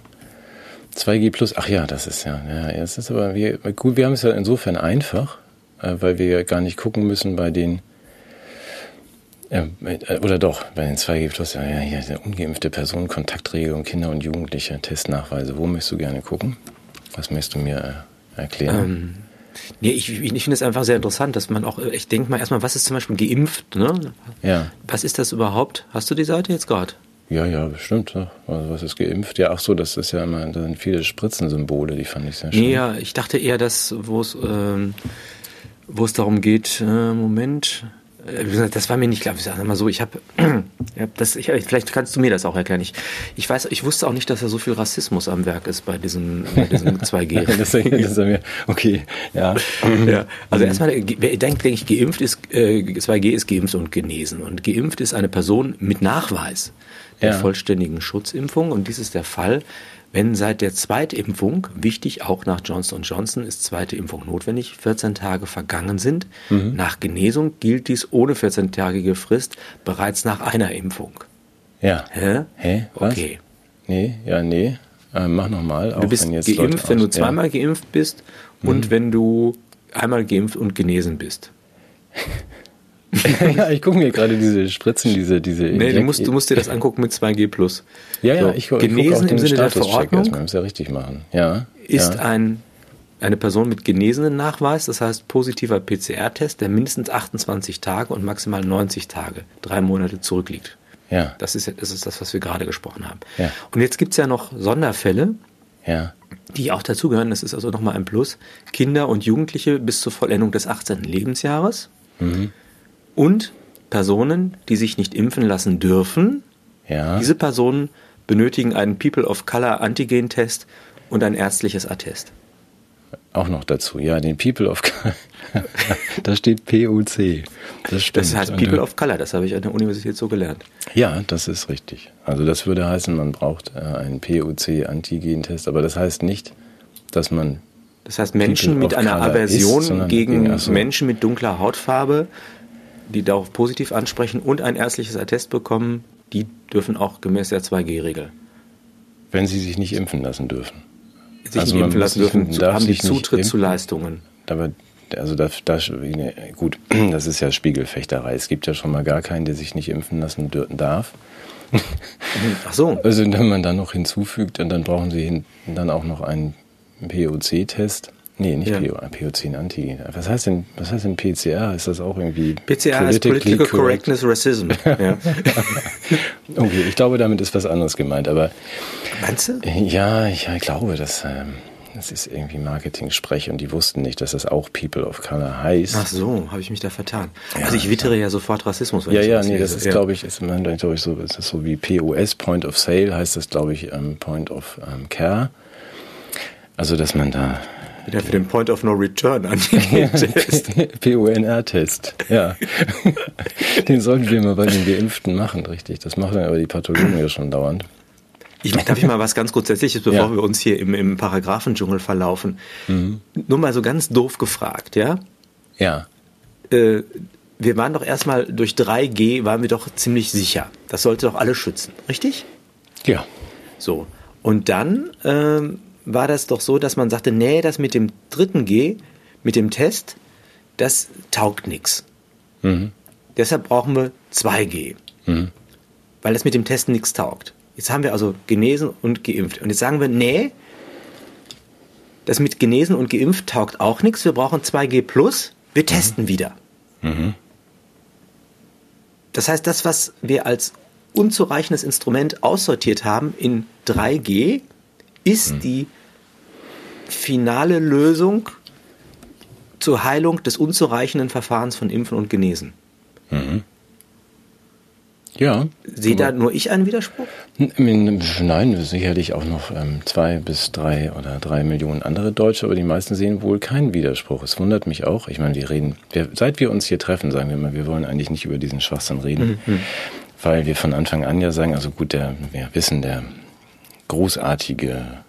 2G 0.95 1.33
Plus, 1.33 1.57
ach 1.57 1.69
ja, 1.69 1.87
das 1.87 2.07
ist 2.07 2.25
ja, 2.25 2.41
ja, 2.49 2.69
es 2.71 2.99
ist 2.99 3.11
aber, 3.11 3.35
wir, 3.35 3.59
gut, 3.59 3.97
wir 3.97 4.07
haben 4.07 4.13
es 4.13 4.23
ja 4.23 4.31
insofern 4.31 4.77
einfach, 4.77 5.39
äh, 5.81 5.97
weil 5.99 6.19
wir 6.19 6.27
ja 6.27 6.43
gar 6.45 6.61
nicht 6.61 6.77
gucken 6.77 7.07
müssen 7.07 7.35
bei 7.35 7.51
den 7.51 7.81
ja, 9.53 9.69
äh, 9.85 10.19
oder 10.21 10.39
doch, 10.39 10.65
bei 10.75 10.87
den 10.87 10.97
2G 10.97 11.29
Plus, 11.29 11.55
ja, 11.55 11.63
ja, 11.63 11.81
hier, 11.81 12.21
ungeimpfte 12.25 12.71
Personen, 12.71 13.07
Kontaktregelung, 13.07 13.85
Kinder 13.85 14.09
und 14.09 14.25
Jugendliche, 14.25 14.81
Testnachweise. 14.81 15.59
Wo 15.59 15.67
möchtest 15.67 15.93
du 15.93 15.99
gerne 15.99 16.23
gucken? 16.23 16.57
Was 17.15 17.31
möchtest 17.31 17.55
du 17.55 17.59
mir 17.59 18.07
äh, 18.37 18.41
erklären? 18.41 18.85
Ähm, 18.85 19.15
nee, 19.83 19.91
ich, 19.91 20.09
ich 20.09 20.43
finde 20.43 20.55
es 20.55 20.63
einfach 20.63 20.85
sehr 20.85 20.97
interessant, 20.97 21.37
dass 21.37 21.51
man 21.51 21.67
auch, 21.67 21.79
äh, 21.79 21.91
ich 21.91 22.09
denke 22.09 22.31
mal 22.31 22.39
erstmal, 22.39 22.63
was 22.63 22.77
ist 22.77 22.87
zum 22.87 22.97
Beispiel 22.97 23.17
geimpft, 23.17 23.77
ne? 23.77 24.15
Ja. 24.43 24.71
Was 24.89 25.05
ist 25.05 25.19
das 25.19 25.33
überhaupt? 25.33 25.87
Hast 25.91 26.11
du 26.11 26.15
die 26.15 26.25
Seite 26.25 26.51
jetzt 26.51 26.67
gerade? 26.67 26.95
Ja, 27.29 27.45
ja, 27.45 27.67
bestimmt. 27.67 28.15
Also 28.47 28.71
was 28.71 28.83
ist 28.83 28.97
geimpft? 28.97 29.39
Ja, 29.39 29.51
ach 29.51 29.59
so, 29.59 29.75
das 29.75 29.99
ist 29.99 30.13
ja 30.13 30.25
immer, 30.25 30.47
da 30.47 30.63
sind 30.63 30.79
viele 30.79 31.05
Spritzensymbole, 31.05 31.97
die 31.97 32.05
fand 32.05 32.27
ich 32.27 32.37
sehr 32.37 32.53
schön. 32.53 32.61
Nee, 32.63 32.73
ja, 32.73 32.95
ich 32.95 33.13
dachte 33.13 33.37
eher, 33.37 33.59
dass, 33.59 33.95
wo 33.99 34.23
es, 34.23 34.35
ähm, 34.35 34.95
wo 35.89 36.07
es 36.07 36.15
darum 36.15 36.41
geht, 36.41 36.81
äh, 36.81 37.13
Moment, 37.13 37.85
das 38.71 38.89
war 38.89 38.97
mir 38.97 39.09
nicht 39.09 39.23
klar. 39.23 39.35
Ich 39.37 39.43
sage 39.43 39.65
mal 39.65 39.77
so, 39.77 39.89
ich 39.89 40.01
habe, 40.01 40.21
das, 41.17 41.37
ich, 41.37 41.47
vielleicht 41.47 41.93
kannst 41.93 42.15
du 42.15 42.21
mir 42.21 42.31
das 42.31 42.45
auch 42.45 42.57
erklären. 42.57 42.81
Ich, 42.81 42.93
ich 43.37 43.49
weiß, 43.49 43.67
ich 43.71 43.85
wusste 43.85 44.07
auch 44.07 44.13
nicht, 44.13 44.31
dass 44.31 44.41
da 44.41 44.49
so 44.49 44.59
viel 44.59 44.75
Rassismus 44.75 45.29
am 45.29 45.45
Werk 45.45 45.67
ist 45.67 45.85
bei 45.85 45.99
diesem, 45.99 46.45
bei 46.55 46.65
diesem 46.65 46.99
2G. 46.99 47.45
das, 47.57 47.73
das 47.73 47.75
ist 47.75 48.17
mir, 48.19 48.41
okay, 48.67 49.03
ja. 49.35 49.57
ja. 50.07 50.27
Also 50.51 50.65
erstmal, 50.65 50.91
wer 51.19 51.37
denkt, 51.37 51.65
denke 51.65 51.69
ich, 51.69 51.87
geimpft 51.87 52.21
ist, 52.21 52.39
äh, 52.53 52.83
2G 52.83 53.31
ist 53.31 53.47
geimpft 53.47 53.75
und 53.75 53.91
genesen. 53.91 54.43
Und 54.43 54.63
geimpft 54.63 55.01
ist 55.01 55.15
eine 55.15 55.29
Person 55.29 55.75
mit 55.79 56.03
Nachweis 56.03 56.73
der 57.21 57.31
ja. 57.31 57.39
vollständigen 57.39 58.01
Schutzimpfung. 58.01 58.73
Und 58.73 58.89
dies 58.89 58.99
ist 58.99 59.15
der 59.15 59.25
Fall, 59.25 59.63
wenn 60.13 60.35
seit 60.35 60.61
der 60.61 60.75
Zweitimpfung, 60.75 61.69
wichtig 61.75 62.23
auch 62.23 62.45
nach 62.45 62.61
Johnson 62.63 63.03
Johnson 63.03 63.45
ist 63.45 63.65
zweite 63.65 63.97
Impfung 63.97 64.27
notwendig, 64.27 64.77
14 64.77 65.15
Tage 65.15 65.47
vergangen 65.47 65.99
sind. 65.99 66.27
Mhm. 66.51 66.75
Nach 66.75 67.01
Genesung 67.01 67.55
gilt 67.61 67.89
dies 67.89 68.13
ohne 68.13 68.35
14-tägige 68.35 69.15
Frist 69.15 69.57
bereits 69.85 70.25
nach 70.25 70.41
einer 70.41 70.73
Impfung. 70.73 71.13
Ja. 71.81 72.05
Hä? 72.11 72.43
Hä? 72.57 72.87
Was? 72.95 73.13
Okay. 73.13 73.39
Nee, 73.87 74.15
ja, 74.27 74.43
nee. 74.43 74.79
Äh, 75.15 75.29
mach 75.29 75.49
nochmal. 75.49 75.97
Du 76.01 76.09
bist 76.09 76.31
wenn 76.31 76.41
geimpft, 76.41 76.89
wenn 76.89 76.99
du 76.99 77.09
zweimal 77.09 77.47
ja. 77.47 77.61
geimpft 77.61 77.91
bist 77.93 78.23
und 78.63 78.87
mhm. 78.87 78.91
wenn 78.91 79.11
du 79.11 79.55
einmal 79.93 80.25
geimpft 80.25 80.57
und 80.57 80.75
genesen 80.75 81.19
bist. 81.19 81.51
ja, 83.57 83.71
ich 83.71 83.83
gucke 83.83 83.99
mir 83.99 84.11
gerade 84.11 84.39
diese 84.39 84.69
Spritzen, 84.71 85.13
diese, 85.13 85.41
diese. 85.41 85.65
Nee, 85.65 85.93
du 85.93 86.01
musst, 86.01 86.27
du 86.27 86.33
musst 86.33 86.49
dir 86.49 86.57
das 86.57 86.69
angucken 86.69 87.03
mit 87.03 87.13
2G 87.13 87.49
Plus. 87.49 87.85
Ja, 88.23 88.35
ja, 88.35 88.53
ich, 88.55 88.71
gucke 88.71 88.89
Genesen 88.89 89.29
im 89.29 89.39
Sinne 89.39 89.57
der 89.57 89.71
Verordnung. 89.71 90.25
Erstmal, 90.25 90.47
ja 90.47 90.61
richtig 90.61 90.91
machen. 90.91 91.23
Ja. 91.31 91.67
Ist 91.87 92.15
ja. 92.15 92.21
ein, 92.21 92.63
eine 93.21 93.37
Person 93.37 93.69
mit 93.69 93.85
genesenen 93.85 94.37
Nachweis, 94.37 94.87
das 94.87 95.03
heißt 95.03 95.29
positiver 95.29 95.79
PCR-Test, 95.79 96.63
der 96.63 96.71
mindestens 96.71 97.11
28 97.11 97.83
Tage 97.83 98.15
und 98.15 98.25
maximal 98.25 98.63
90 98.63 99.09
Tage, 99.09 99.43
drei 99.61 99.83
Monate 99.83 100.21
zurückliegt. 100.21 100.79
Ja. 101.11 101.35
Das 101.37 101.55
ist, 101.55 101.71
das 101.77 101.91
ist 101.91 102.07
das, 102.07 102.19
was 102.23 102.33
wir 102.33 102.41
gerade 102.41 102.65
gesprochen 102.65 103.07
haben. 103.07 103.21
Ja. 103.37 103.51
Und 103.73 103.83
jetzt 103.83 103.99
gibt's 103.99 104.17
ja 104.17 104.27
noch 104.27 104.53
Sonderfälle, 104.57 105.35
ja. 105.87 106.15
die 106.57 106.73
auch 106.73 106.83
dazugehören. 106.83 107.29
Das 107.29 107.43
ist 107.43 107.53
also 107.53 107.69
nochmal 107.69 107.95
ein 107.95 108.07
Plus. 108.07 108.39
Kinder 108.73 109.11
und 109.11 109.27
Jugendliche 109.27 109.79
bis 109.79 110.01
zur 110.01 110.13
Vollendung 110.13 110.51
des 110.51 110.67
18. 110.67 111.03
Lebensjahres. 111.03 111.91
Mhm 112.19 112.53
und 113.15 113.53
Personen, 113.91 114.57
die 114.69 114.77
sich 114.77 114.97
nicht 114.97 115.15
impfen 115.15 115.43
lassen 115.43 115.79
dürfen. 115.79 116.43
Ja. 116.89 117.19
Diese 117.19 117.35
Personen 117.35 117.91
benötigen 118.27 118.75
einen 118.75 118.99
People 118.99 119.25
of 119.25 119.47
Color 119.47 119.81
Antigen-Test 119.81 120.67
und 121.11 121.23
ein 121.23 121.35
ärztliches 121.35 121.87
Attest. 121.87 122.33
Auch 123.35 123.49
noch 123.49 123.65
dazu, 123.65 123.99
ja, 123.99 124.21
den 124.21 124.37
People 124.37 124.69
of 124.69 124.83
Color. 124.83 125.15
da 126.23 126.37
steht 126.37 126.65
POC. 126.67 127.45
Das 127.89 128.03
stimmt. 128.03 128.17
Das 128.17 128.35
heißt 128.35 128.57
People 128.57 128.81
of 128.81 128.97
Color, 128.97 129.19
das 129.19 129.33
habe 129.33 129.47
ich 129.47 129.55
an 129.55 129.63
der 129.63 129.75
Universität 129.75 130.17
so 130.17 130.29
gelernt. 130.29 130.65
Ja, 130.95 131.23
das 131.27 131.49
ist 131.49 131.69
richtig. 131.69 132.11
Also 132.25 132.45
das 132.45 132.67
würde 132.67 132.87
heißen, 132.87 133.15
man 133.15 133.33
braucht 133.33 133.73
äh, 133.75 133.81
einen 133.81 134.21
POC-Antigen-Test, 134.21 135.67
aber 135.67 135.81
das 135.83 135.97
heißt 135.97 136.23
nicht, 136.23 136.53
dass 137.11 137.31
man. 137.31 137.61
Das 138.05 138.19
heißt, 138.19 138.35
Menschen 138.35 138.79
mit 138.79 138.95
einer 138.95 139.21
Aversion 139.23 139.83
ist, 139.83 140.09
gegen, 140.09 140.45
gegen 140.45 140.59
so. 140.59 140.73
Menschen 140.73 141.07
mit 141.07 141.23
dunkler 141.23 141.59
Hautfarbe, 141.59 142.27
die 143.09 143.23
darauf 143.23 143.53
positiv 143.53 143.93
ansprechen 143.93 144.41
und 144.41 144.61
ein 144.61 144.77
ärztliches 144.77 145.17
Attest 145.17 145.51
bekommen, 145.51 146.05
die 146.33 146.47
dürfen 146.73 146.97
auch 146.97 147.21
gemäß 147.21 147.51
der 147.51 147.63
2G-Regel. 147.63 148.31
Wenn 149.31 149.47
sie 149.47 149.61
sich 149.61 149.79
nicht 149.79 149.95
impfen 149.95 150.23
lassen 150.23 150.49
dürfen. 150.49 150.83
Sich 151.45 151.61
also 151.61 151.75
nicht 151.75 151.85
impfen 151.85 152.01
lassen 152.01 152.19
dürfen, 152.21 152.43
nicht, 152.49 152.63
haben 152.63 152.87
die 152.87 152.99
Zutritt 152.99 153.45
zu 153.45 153.57
Leistungen. 153.57 154.23
Aber 154.49 154.71
also 155.17 155.35
da, 155.35 155.49
da, 155.65 155.79
gut, 156.57 156.79
das 157.11 157.27
ist 157.27 157.41
ja 157.41 157.51
Spiegelfechterei. 157.51 158.35
Es 158.35 158.49
gibt 158.49 158.67
ja 158.67 158.75
schon 158.75 158.91
mal 158.91 159.05
gar 159.05 159.23
keinen, 159.23 159.45
der 159.45 159.55
sich 159.55 159.75
nicht 159.75 159.89
impfen 159.89 160.21
lassen 160.21 160.51
darf. 160.71 161.13
Ach 162.67 162.73
so. 162.73 163.01
Also 163.05 163.25
wenn 163.25 163.49
man 163.49 163.63
dann 163.63 163.77
noch 163.77 163.93
hinzufügt, 163.93 164.59
dann 164.59 164.85
brauchen 164.85 165.11
sie 165.11 165.45
dann 165.67 165.91
auch 165.91 166.05
noch 166.05 166.21
einen 166.21 166.55
POC-Test. 167.07 168.13
Nee, 168.43 168.57
nicht 168.57 168.71
ja. 168.71 168.81
POC, 168.81 169.55
Antigen. 169.55 170.01
Was 170.13 170.29
heißt 170.29 170.47
denn, 170.47 170.67
was 170.77 170.93
heißt 170.93 171.05
denn 171.05 171.17
PCR? 171.17 171.75
Ist 171.75 171.87
das 171.87 172.01
auch 172.01 172.19
irgendwie 172.19 172.55
PCR 172.55 173.09
ist 173.09 173.23
Political 173.23 173.67
Correctness 173.67 174.25
Racism. 174.25 174.71
Ja. 174.85 175.17
okay, 176.57 176.85
ich 176.89 176.97
glaube, 176.97 177.19
damit 177.19 177.41
ist 177.41 177.55
was 177.55 177.67
anderes 177.67 177.97
gemeint, 177.97 178.29
aber 178.29 178.51
Meinst 179.21 179.49
du? 179.49 179.61
Ja, 179.65 180.27
ich, 180.27 180.49
ich 180.49 180.61
glaube, 180.61 180.97
dass 180.97 181.25
ähm, 181.25 181.55
das 181.95 182.11
ist 182.11 182.27
irgendwie 182.27 182.59
Marketing-Sprech 182.59 183.51
und 183.51 183.59
die 183.59 183.71
wussten 183.71 184.03
nicht, 184.03 184.21
dass 184.21 184.33
das 184.33 184.47
auch 184.47 184.71
People 184.73 185.07
of 185.07 185.21
Color 185.23 185.63
heißt. 185.63 185.95
Ach 185.97 186.07
so, 186.07 186.49
habe 186.51 186.61
ich 186.61 186.71
mich 186.71 186.81
da 186.81 186.91
vertan. 186.91 187.31
Ja, 187.57 187.67
also 187.67 187.77
ich 187.77 187.89
wittere 187.89 188.17
ja 188.17 188.31
sofort 188.31 188.67
Rassismus. 188.67 189.07
Wenn 189.07 189.15
ja, 189.15 189.21
ich 189.21 189.29
ja, 189.29 189.43
nee, 189.43 189.59
das 189.59 189.73
ist, 189.73 189.89
glaube 189.89 190.13
ich, 190.13 190.25
ist, 190.25 190.41
glaube 190.41 190.95
ich, 190.95 191.01
so, 191.01 191.15
ist 191.17 191.39
das 191.39 191.49
so 191.49 191.65
wie 191.65 191.77
POS, 191.77 192.35
Point 192.35 192.65
of 192.65 192.79
Sale, 192.79 193.15
heißt 193.15 193.37
das, 193.37 193.49
glaube 193.49 193.75
ich, 193.75 193.93
ähm, 193.93 194.17
Point 194.19 194.51
of 194.51 194.81
ähm, 194.87 195.09
Care. 195.09 195.51
Also, 196.77 196.97
dass 196.97 197.15
man 197.15 197.31
da 197.31 197.61
wieder 198.07 198.21
für 198.21 198.33
den 198.33 198.47
Point 198.47 198.71
of 198.71 198.83
No 198.83 198.93
Return 198.93 199.47
an 199.47 199.59
PONR-Test, 201.01 202.15
ja. 202.29 202.57
den 203.89 204.01
sollten 204.01 204.29
wir 204.31 204.43
mal 204.43 204.55
bei 204.55 204.67
den 204.67 204.85
Geimpften 204.85 205.35
machen, 205.35 205.67
richtig. 205.67 206.01
Das 206.01 206.17
machen 206.17 206.39
aber 206.39 206.59
die 206.59 206.67
Pathologen 206.67 207.19
ja 207.19 207.29
schon 207.29 207.51
dauernd. 207.51 207.85
Ich, 208.63 208.73
darf 208.73 208.99
ich 208.99 209.07
mal 209.07 209.19
was 209.19 209.35
ganz 209.35 209.53
Grundsätzliches, 209.53 210.03
bevor 210.03 210.21
ja. 210.21 210.33
wir 210.33 210.43
uns 210.43 210.61
hier 210.61 210.79
im, 210.79 210.95
im 210.95 211.17
Paragraphendschungel 211.17 211.99
verlaufen? 211.99 212.59
Mhm. 212.87 213.21
Nur 213.49 213.59
mal 213.59 213.73
so 213.73 213.83
ganz 213.83 214.09
doof 214.09 214.39
gefragt, 214.39 214.95
ja? 214.95 215.19
Ja. 215.79 216.07
Äh, 216.71 217.03
wir 217.59 217.77
waren 217.77 217.93
doch 217.93 218.05
erstmal 218.05 218.47
durch 218.47 218.73
3G, 218.73 219.45
waren 219.45 219.63
wir 219.63 219.69
doch 219.69 219.89
ziemlich 219.95 220.31
sicher. 220.31 220.71
Das 220.89 221.03
sollte 221.03 221.27
doch 221.27 221.35
alle 221.35 221.55
schützen, 221.55 221.93
richtig? 222.09 222.45
Ja. 223.05 223.25
So. 223.79 224.07
Und 224.43 224.69
dann 224.69 225.11
ähm, 225.25 225.81
war 226.05 226.29
das 226.29 226.47
doch 226.47 226.61
so, 226.61 226.79
dass 226.79 226.97
man 226.97 227.11
sagte, 227.11 227.33
nee, 227.33 227.61
das 227.61 227.79
mit 227.79 227.95
dem 227.95 228.09
dritten 228.31 228.65
G, 228.65 228.97
mit 229.43 229.57
dem 229.57 229.71
Test, 229.71 230.17
das 230.77 231.09
taugt 231.31 231.67
nichts. 231.67 232.05
Mhm. 232.63 232.93
Deshalb 233.37 233.69
brauchen 233.69 233.97
wir 233.97 234.13
2G. 234.33 234.97
Mhm. 235.27 235.51
Weil 236.23 236.33
das 236.33 236.45
mit 236.45 236.55
dem 236.55 236.65
Testen 236.65 236.93
nichts 236.93 237.13
taugt. 237.13 237.55
Jetzt 237.77 237.91
haben 237.91 238.03
wir 238.03 238.13
also 238.13 238.35
genesen 238.47 238.91
und 239.03 239.25
geimpft. 239.25 239.61
Und 239.63 239.71
jetzt 239.71 239.79
sagen 239.79 240.01
wir, 240.01 240.09
nee, 240.09 240.53
das 242.25 242.39
mit 242.39 242.61
genesen 242.61 242.95
und 242.95 243.11
geimpft 243.11 243.49
taugt 243.49 243.81
auch 243.81 244.03
nichts. 244.03 244.25
Wir 244.25 244.33
brauchen 244.33 244.61
2G 244.61 245.03
plus. 245.03 245.53
Wir 245.75 245.87
testen 245.87 246.25
mhm. 246.25 246.29
wieder. 246.29 246.57
Mhm. 247.01 247.35
Das 249.33 249.49
heißt, 249.49 249.67
das, 249.67 249.85
was 249.85 250.13
wir 250.21 250.47
als 250.47 250.73
unzureichendes 251.15 251.85
Instrument 251.85 252.43
aussortiert 252.43 253.05
haben 253.05 253.35
in 253.39 253.67
3G, 253.87 254.63
ist 255.25 255.55
mhm. 255.55 255.61
die 255.61 255.87
finale 257.09 257.79
Lösung 257.79 258.49
zur 259.79 260.05
Heilung 260.05 260.43
des 260.43 260.57
unzureichenden 260.57 261.29
Verfahrens 261.29 261.77
von 261.77 261.91
Impfen 261.91 262.17
und 262.17 262.31
Genesen. 262.31 262.73
Mhm. 263.31 263.63
Ja. 265.39 265.67
Sehe 265.85 266.15
da 266.15 266.31
nur 266.31 266.53
ich 266.53 266.71
einen 266.71 266.85
Widerspruch? 266.85 267.27
Nein, 267.57 268.77
sicherlich 268.85 269.33
auch 269.33 269.45
noch 269.45 269.71
ähm, 269.71 270.01
zwei 270.05 270.39
bis 270.39 270.73
drei 270.73 271.11
oder 271.13 271.39
drei 271.41 271.65
Millionen 271.65 272.03
andere 272.03 272.33
Deutsche, 272.33 272.67
aber 272.67 272.75
die 272.75 272.83
meisten 272.83 273.15
sehen 273.15 273.41
wohl 273.41 273.59
keinen 273.59 273.95
Widerspruch. 273.95 274.43
Es 274.43 274.59
wundert 274.61 274.87
mich 274.87 275.05
auch. 275.05 275.29
Ich 275.29 275.39
meine, 275.39 275.55
wir 275.55 275.71
reden, 275.71 275.97
wir, 276.13 276.29
seit 276.35 276.61
wir 276.61 276.71
uns 276.71 276.85
hier 276.85 276.99
treffen, 276.99 277.31
sagen 277.31 277.49
wir 277.49 277.57
mal, 277.57 277.73
wir 277.73 277.87
wollen 277.87 278.05
eigentlich 278.05 278.31
nicht 278.31 278.45
über 278.45 278.59
diesen 278.59 278.81
Schwachsinn 278.81 279.21
reden, 279.21 279.59
mhm. 279.65 279.81
weil 280.43 280.67
wir 280.67 280.77
von 280.77 280.93
Anfang 280.93 281.25
an 281.25 281.41
ja 281.41 281.51
sagen, 281.51 281.75
also 281.75 281.91
gut, 281.91 282.13
der, 282.13 282.35
wir 282.53 282.69
wissen, 282.75 283.01
der 283.01 283.23
großartige 284.13 285.23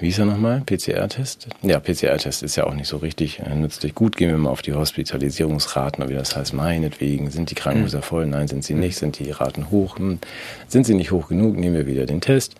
wie 0.00 0.06
hieß 0.06 0.20
er 0.20 0.26
nochmal? 0.26 0.62
PCR-Test? 0.64 1.48
Ja, 1.62 1.80
PCR-Test 1.80 2.44
ist 2.44 2.54
ja 2.54 2.64
auch 2.64 2.74
nicht 2.74 2.86
so 2.86 2.98
richtig 2.98 3.40
äh, 3.40 3.52
nützlich. 3.52 3.96
Gut, 3.96 4.16
gehen 4.16 4.30
wir 4.30 4.38
mal 4.38 4.50
auf 4.50 4.62
die 4.62 4.72
Hospitalisierungsraten, 4.72 6.08
wie 6.08 6.14
das 6.14 6.36
heißt, 6.36 6.52
meinetwegen, 6.52 7.32
sind 7.32 7.50
die 7.50 7.56
Krankenhäuser 7.56 8.00
voll? 8.00 8.26
Nein, 8.26 8.46
sind 8.46 8.62
sie 8.62 8.74
nicht. 8.74 8.96
Sind 8.96 9.18
die 9.18 9.32
Raten 9.32 9.72
hoch? 9.72 9.98
Hm. 9.98 10.20
Sind 10.68 10.86
sie 10.86 10.94
nicht 10.94 11.10
hoch 11.10 11.28
genug? 11.28 11.56
Nehmen 11.56 11.74
wir 11.74 11.88
wieder 11.88 12.06
den 12.06 12.20
Test. 12.20 12.54